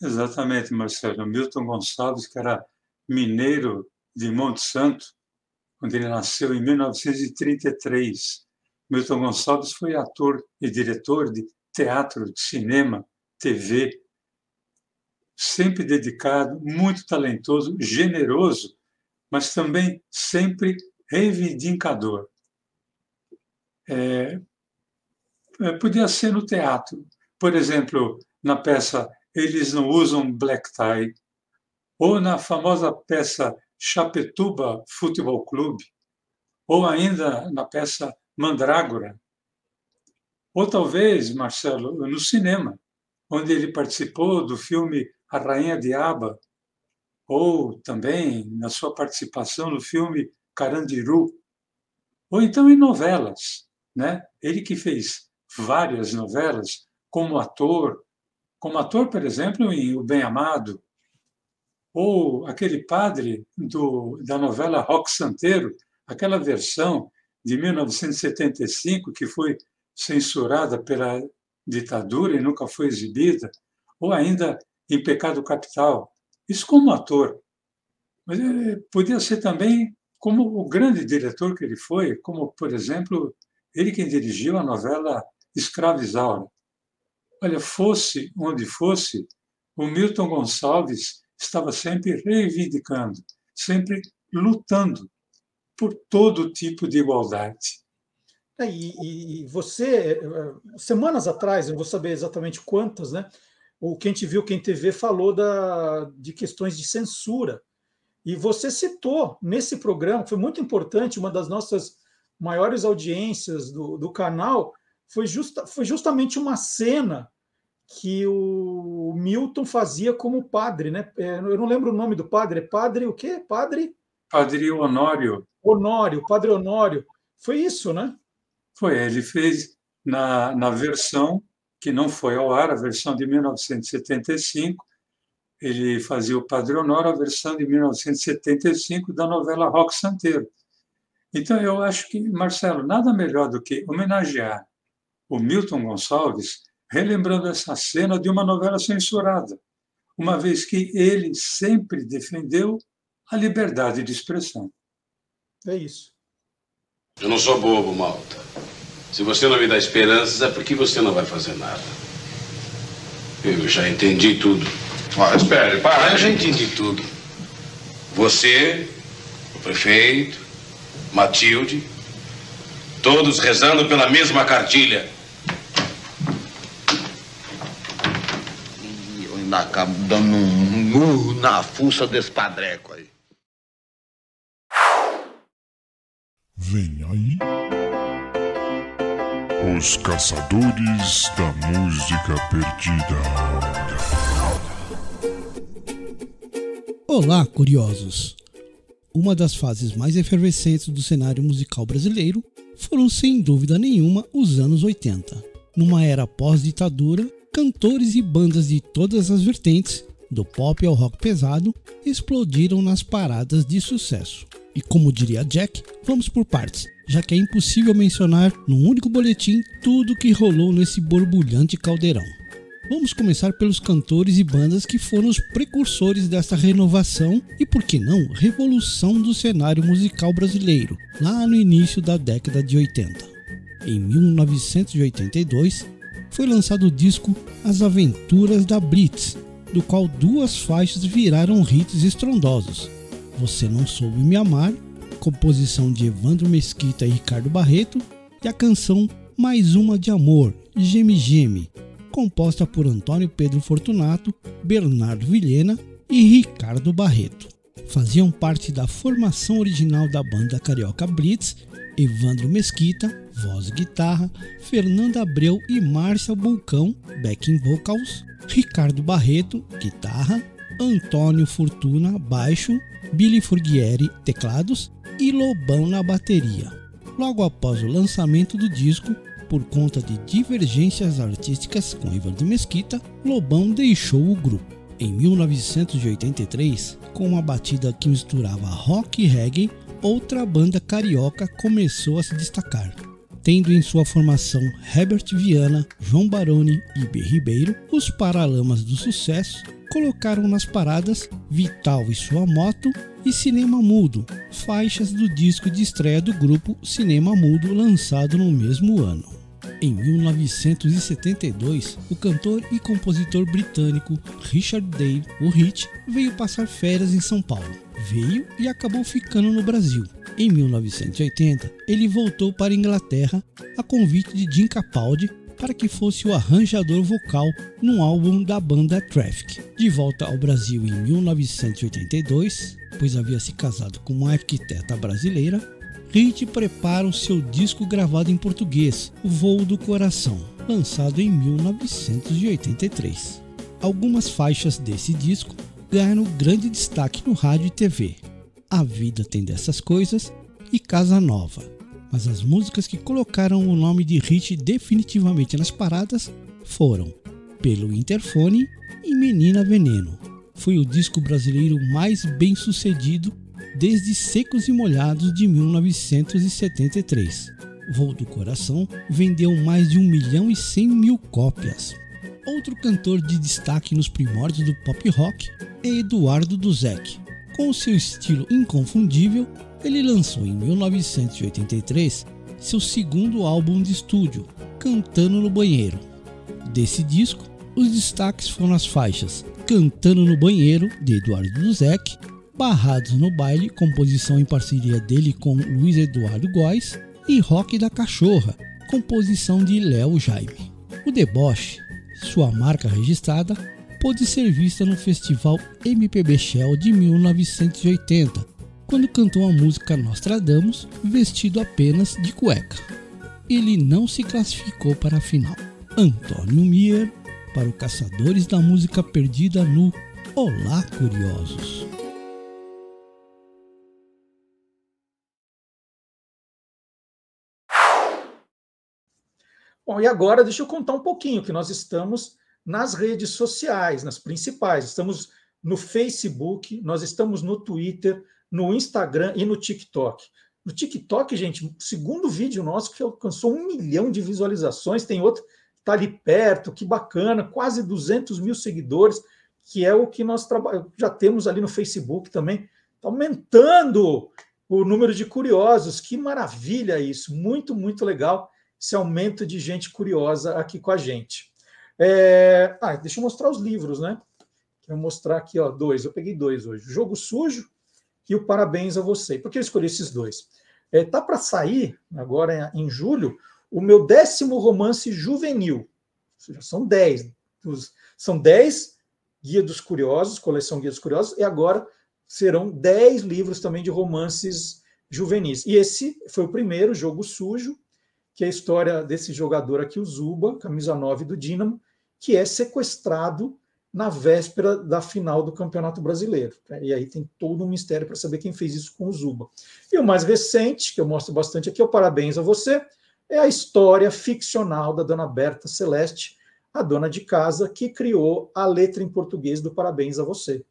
[0.00, 1.26] Exatamente, Marcelo.
[1.26, 2.64] Milton Gonçalves, que era
[3.08, 5.06] mineiro de Monte Santo,
[5.78, 8.46] quando ele nasceu em 1933.
[8.90, 13.04] Milton Gonçalves foi ator e diretor de teatro, de cinema,
[13.38, 13.90] TV,
[15.36, 18.76] sempre dedicado, muito talentoso, generoso,
[19.30, 20.76] mas também sempre
[21.12, 22.26] reivindicador.
[23.86, 24.40] É,
[25.60, 27.06] é, podia ser no teatro.
[27.38, 31.12] Por exemplo, na peça Eles Não Usam Black Tie,
[31.98, 35.84] ou na famosa peça Chapetuba Futebol Clube,
[36.66, 39.20] ou ainda na peça Mandrágora,
[40.54, 42.78] ou talvez, Marcelo, no cinema,
[43.28, 46.38] onde ele participou do filme A Rainha Diaba,
[47.26, 51.32] ou também na sua participação no filme Carandiru,
[52.30, 54.22] ou então em novelas, né?
[54.40, 58.02] Ele que fez várias novelas como ator,
[58.58, 60.82] como ator, por exemplo, em O Bem Amado,
[61.92, 65.70] ou aquele padre do, da novela Rock Santeiro,
[66.06, 67.10] aquela versão
[67.44, 69.58] de 1975 que foi
[69.94, 71.20] censurada pela
[71.66, 73.50] ditadura e nunca foi exibida,
[74.00, 74.58] ou ainda
[74.90, 76.10] em Pecado Capital.
[76.48, 77.38] Isso como ator.
[78.24, 83.34] Mas eh, podia ser também como o grande diretor que ele foi, como, por exemplo,
[83.74, 85.20] ele quem dirigiu a novela
[85.52, 86.46] Escrava Isaura.
[87.42, 89.26] Olha, fosse onde fosse,
[89.76, 93.18] o Milton Gonçalves estava sempre reivindicando,
[93.52, 94.00] sempre
[94.32, 95.10] lutando
[95.76, 97.82] por todo tipo de igualdade.
[98.60, 100.20] É, e, e, você,
[100.76, 103.28] semanas atrás, eu vou saber exatamente quantas, né?
[103.80, 107.60] O Quem Te Viu, Quem TV falou da, de questões de censura.
[108.24, 111.96] E você citou nesse programa, foi muito importante, uma das nossas
[112.38, 114.72] maiores audiências do, do canal,
[115.08, 117.30] foi, justa, foi justamente uma cena
[117.86, 121.12] que o Milton fazia como padre, né?
[121.18, 123.44] É, eu não lembro o nome do padre, é padre o quê?
[123.46, 123.94] Padre?
[124.30, 125.46] Padre Honório.
[125.62, 127.04] Honório, padre Honório.
[127.36, 128.16] Foi isso, né?
[128.74, 131.42] Foi, ele fez na, na versão
[131.80, 134.84] que não foi ao ar, a versão de 1975,
[135.62, 140.48] ele fazia o Padre Honório, a versão de 1975 da novela Rock Santeiro.
[141.32, 144.66] Então, eu acho que, Marcelo, nada melhor do que homenagear
[145.28, 149.58] o Milton Gonçalves relembrando essa cena de uma novela censurada,
[150.18, 152.76] uma vez que ele sempre defendeu
[153.30, 154.70] a liberdade de expressão.
[155.66, 156.12] É isso.
[157.20, 158.36] Eu não sou bobo, Malta.
[159.10, 161.82] Se você não me dá esperanças, é porque você não vai fazer nada.
[163.44, 164.66] Eu já entendi tudo.
[165.18, 166.12] Ah, espere, para.
[166.12, 167.02] Eu já entendi tudo.
[168.14, 168.88] Você,
[169.54, 170.38] o prefeito,
[171.12, 171.82] Matilde,
[173.02, 175.08] todos rezando pela mesma cartilha.
[179.22, 183.06] Eu ainda acabo dando um murro na fuça desse padreco aí.
[186.56, 187.38] Vem aí.
[189.76, 193.91] Os Caçadores da Música Perdida.
[197.14, 198.34] Olá, curiosos!
[199.14, 202.42] Uma das fases mais efervescentes do cenário musical brasileiro
[202.74, 205.44] foram, sem dúvida nenhuma, os anos 80.
[205.76, 211.74] Numa era pós-ditadura, cantores e bandas de todas as vertentes, do pop ao rock pesado,
[212.02, 214.46] explodiram nas paradas de sucesso.
[214.74, 219.60] E como diria Jack, vamos por partes, já que é impossível mencionar num único boletim
[219.82, 222.24] tudo o que rolou nesse borbulhante caldeirão.
[222.94, 227.98] Vamos começar pelos cantores e bandas que foram os precursores dessa renovação e, por que
[227.98, 233.24] não, revolução do cenário musical brasileiro, lá no início da década de 80.
[233.86, 235.86] Em 1982,
[236.30, 239.38] foi lançado o disco As Aventuras da Blitz,
[239.72, 242.90] do qual duas faixas viraram hits estrondosos,
[243.38, 244.70] você Não Soube Me Amar,
[245.18, 247.98] composição de Evandro Mesquita e Ricardo Barreto,
[248.44, 251.70] e a canção Mais Uma de Amor, Geme Geme,
[252.12, 254.32] composta por Antônio Pedro Fortunato,
[254.62, 255.76] Bernardo Vilhena
[256.08, 257.48] e Ricardo Barreto.
[257.88, 261.56] Faziam parte da formação original da banda carioca Blitz,
[261.96, 263.08] Evandro Mesquita,
[263.42, 264.30] voz e guitarra,
[264.60, 270.42] Fernanda Abreu e Márcia Bulcão, backing vocals, Ricardo Barreto, guitarra,
[270.80, 272.78] Antônio Fortuna, baixo,
[273.12, 276.70] Billy Furghieri, teclados e Lobão na bateria.
[277.18, 279.14] Logo após o lançamento do disco,
[279.52, 284.74] por conta de divergências artísticas com Evandro Mesquita, Lobão deixou o grupo.
[284.98, 289.70] Em 1983, com uma batida que misturava rock e reggae,
[290.00, 292.96] outra banda carioca começou a se destacar.
[293.42, 294.62] Tendo em sua formação
[294.96, 297.20] Herbert Viana, João Baroni e B.
[297.20, 302.90] Ribeiro, os Paralamas do Sucesso colocaram nas paradas Vital e Sua Moto
[303.22, 309.02] e Cinema Mudo, faixas do disco de estreia do grupo Cinema Mudo, lançado no mesmo
[309.02, 309.41] ano.
[309.80, 314.18] Em 1972, o cantor e compositor britânico
[314.50, 317.64] Richard Dave, o Rich, veio passar férias em São Paulo.
[318.10, 320.04] Veio e acabou ficando no Brasil.
[320.36, 323.42] Em 1980, ele voltou para a Inglaterra
[323.76, 325.30] a convite de Jim Capaldi
[325.62, 327.46] para que fosse o arranjador vocal
[327.80, 329.62] num álbum da banda Traffic.
[329.76, 335.60] De volta ao Brasil em 1982, pois havia se casado com uma arquiteta brasileira,
[336.12, 343.40] Rich prepara o seu disco gravado em português, O Voo do Coração, lançado em 1983.
[343.80, 345.56] Algumas faixas desse disco
[345.90, 348.16] ganharam grande destaque no rádio e TV.
[348.68, 350.30] A Vida Tem Dessas Coisas
[350.70, 351.62] e Casa Nova.
[352.12, 356.30] Mas as músicas que colocaram o nome de Rich definitivamente nas paradas
[356.62, 357.10] foram
[357.62, 358.68] Pelo Interfone
[359.02, 360.18] e Menina Veneno.
[360.54, 363.32] Foi o disco brasileiro mais bem sucedido
[363.74, 367.52] desde Secos e Molhados de 1973.
[367.94, 371.94] Voo do Coração vendeu mais de 1 milhão e 100 mil cópias.
[372.46, 375.48] Outro cantor de destaque nos primórdios do pop rock
[375.82, 377.18] é Eduardo Duzek.
[377.56, 379.46] Com seu estilo inconfundível,
[379.84, 382.26] ele lançou em 1983
[382.58, 384.46] seu segundo álbum de estúdio,
[384.78, 385.98] Cantando no Banheiro.
[386.72, 387.44] Desse disco,
[387.76, 392.16] os destaques foram as faixas Cantando no Banheiro, de Eduardo Duzek,
[392.56, 396.98] Barrados no Baile, composição em parceria dele com Luiz Eduardo Góes,
[397.28, 398.56] e Rock da Cachorra,
[398.88, 400.72] composição de Léo Jaime.
[401.06, 401.78] O deboche,
[402.14, 403.54] sua marca registrada,
[404.00, 408.44] pôde ser vista no festival MPB Shell de 1980,
[408.86, 412.76] quando cantou a música Nostradamus vestido apenas de cueca.
[413.48, 415.56] Ele não se classificou para a final.
[415.96, 417.12] Antônio Mier
[417.54, 419.92] para o Caçadores da Música Perdida no
[420.34, 421.91] Olá Curiosos.
[429.84, 434.18] Bom, e agora deixa eu contar um pouquinho que nós estamos nas redes sociais, nas
[434.18, 434.84] principais.
[434.84, 435.30] Estamos
[435.62, 440.24] no Facebook, nós estamos no Twitter, no Instagram e no TikTok.
[440.64, 445.50] No TikTok, gente, segundo vídeo nosso que alcançou um milhão de visualizações, tem outro que
[445.80, 449.20] está ali perto, que bacana, quase 200 mil seguidores,
[449.64, 450.46] que é o que nós
[450.96, 452.68] já temos ali no Facebook também.
[452.96, 454.30] Está aumentando
[454.68, 458.51] o número de curiosos, que maravilha isso, muito, muito legal
[458.82, 461.52] esse aumento de gente curiosa aqui com a gente.
[461.96, 462.76] É...
[462.82, 464.20] Ah, deixa eu mostrar os livros, né?
[464.82, 466.04] Quero mostrar aqui, ó, dois.
[466.04, 466.84] Eu peguei dois hoje.
[466.92, 467.70] Jogo Sujo
[468.28, 469.38] e o Parabéns a Você.
[469.38, 470.48] Por que eu escolhi esses dois?
[470.90, 473.38] É, tá para sair, agora em julho,
[473.70, 475.88] o meu décimo romance juvenil.
[476.36, 477.30] Seja, são dez.
[478.16, 478.96] São dez
[479.40, 481.86] Guia dos Curiosos, coleção Guia dos Curiosos, e agora
[482.26, 485.64] serão dez livros também de romances juvenis.
[485.66, 487.78] E esse foi o primeiro, Jogo Sujo,
[488.34, 491.80] que é a história desse jogador aqui, o Zuba, camisa 9 do Dinamo,
[492.18, 493.58] que é sequestrado
[493.92, 496.56] na véspera da final do Campeonato Brasileiro.
[496.80, 499.48] E aí tem todo um mistério para saber quem fez isso com o Zuba.
[499.92, 502.84] E o mais recente, que eu mostro bastante aqui, é o Parabéns a Você,
[503.28, 506.38] é a história ficcional da dona Berta Celeste,
[506.72, 510.64] a dona de casa que criou a letra em português do Parabéns a Você.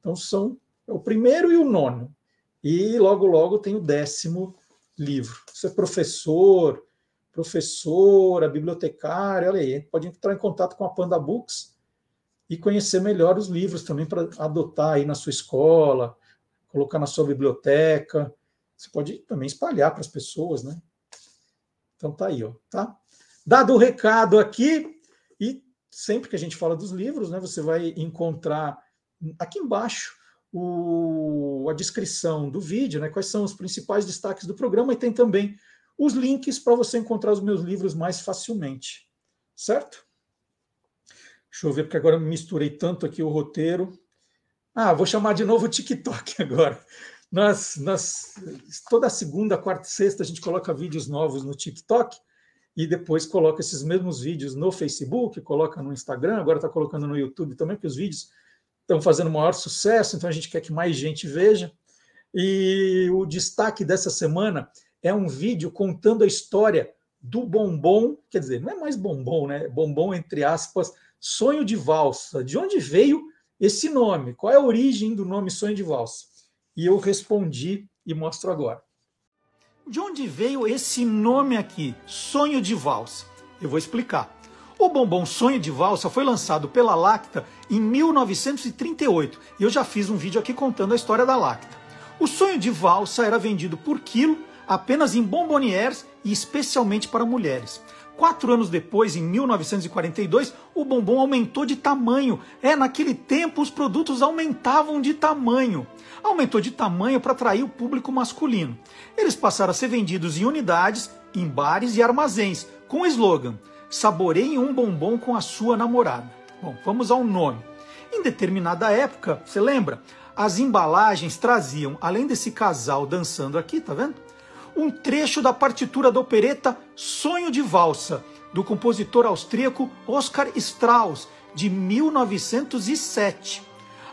[0.00, 0.56] Então são
[0.86, 2.14] é o primeiro e o nono.
[2.62, 4.54] E logo, logo tem o décimo
[4.98, 5.40] livro.
[5.52, 6.82] Você é professor,
[7.32, 11.72] professora, bibliotecária, olha aí, pode entrar em contato com a Panda Books,
[12.52, 16.14] e conhecer melhor os livros também para adotar aí na sua escola,
[16.68, 18.30] colocar na sua biblioteca.
[18.76, 20.78] Você pode também espalhar para as pessoas, né?
[21.96, 22.94] Então tá aí, ó, tá?
[23.46, 25.00] Dado o recado aqui,
[25.40, 28.78] e sempre que a gente fala dos livros, né, você vai encontrar
[29.38, 30.14] aqui embaixo
[30.52, 35.10] o, a descrição do vídeo, né, quais são os principais destaques do programa, e tem
[35.10, 35.56] também
[36.04, 39.08] os links para você encontrar os meus livros mais facilmente,
[39.54, 40.04] certo?
[41.48, 43.96] Deixa eu ver, porque agora misturei tanto aqui o roteiro.
[44.74, 46.84] Ah, vou chamar de novo o TikTok agora.
[47.30, 48.34] Nas, nas,
[48.90, 52.16] toda segunda, quarta e sexta a gente coloca vídeos novos no TikTok
[52.76, 57.16] e depois coloca esses mesmos vídeos no Facebook, coloca no Instagram, agora está colocando no
[57.16, 58.28] YouTube também, porque os vídeos
[58.80, 61.72] estão fazendo maior sucesso, então a gente quer que mais gente veja.
[62.34, 64.68] E o destaque dessa semana
[65.02, 69.68] é um vídeo contando a história do bombom, quer dizer, não é mais bombom, né?
[69.68, 72.42] Bombom entre aspas, Sonho de Valsa.
[72.42, 73.22] De onde veio
[73.60, 74.34] esse nome?
[74.34, 76.26] Qual é a origem do nome Sonho de Valsa?
[76.76, 78.82] E eu respondi e mostro agora.
[79.86, 83.26] De onde veio esse nome aqui, Sonho de Valsa?
[83.60, 84.36] Eu vou explicar.
[84.78, 90.10] O bombom Sonho de Valsa foi lançado pela Lacta em 1938 e eu já fiz
[90.10, 91.82] um vídeo aqui contando a história da Lacta.
[92.18, 97.80] O sonho de valsa era vendido por quilo apenas em bombonières e especialmente para mulheres.
[98.16, 102.40] Quatro anos depois, em 1942, o bombom aumentou de tamanho.
[102.62, 105.86] É, naquele tempo os produtos aumentavam de tamanho.
[106.22, 108.78] Aumentou de tamanho para atrair o público masculino.
[109.16, 113.58] Eles passaram a ser vendidos em unidades, em bares e armazéns, com o slogan:
[113.90, 116.30] Saboreie um bombom com a sua namorada.
[116.62, 117.58] Bom, vamos ao nome.
[118.12, 120.02] Em determinada época, você lembra?
[120.36, 124.14] As embalagens traziam, além desse casal dançando aqui, tá vendo?
[124.76, 131.68] Um trecho da partitura da opereta Sonho de Valsa, do compositor austríaco Oscar Strauss, de
[131.68, 133.62] 1907.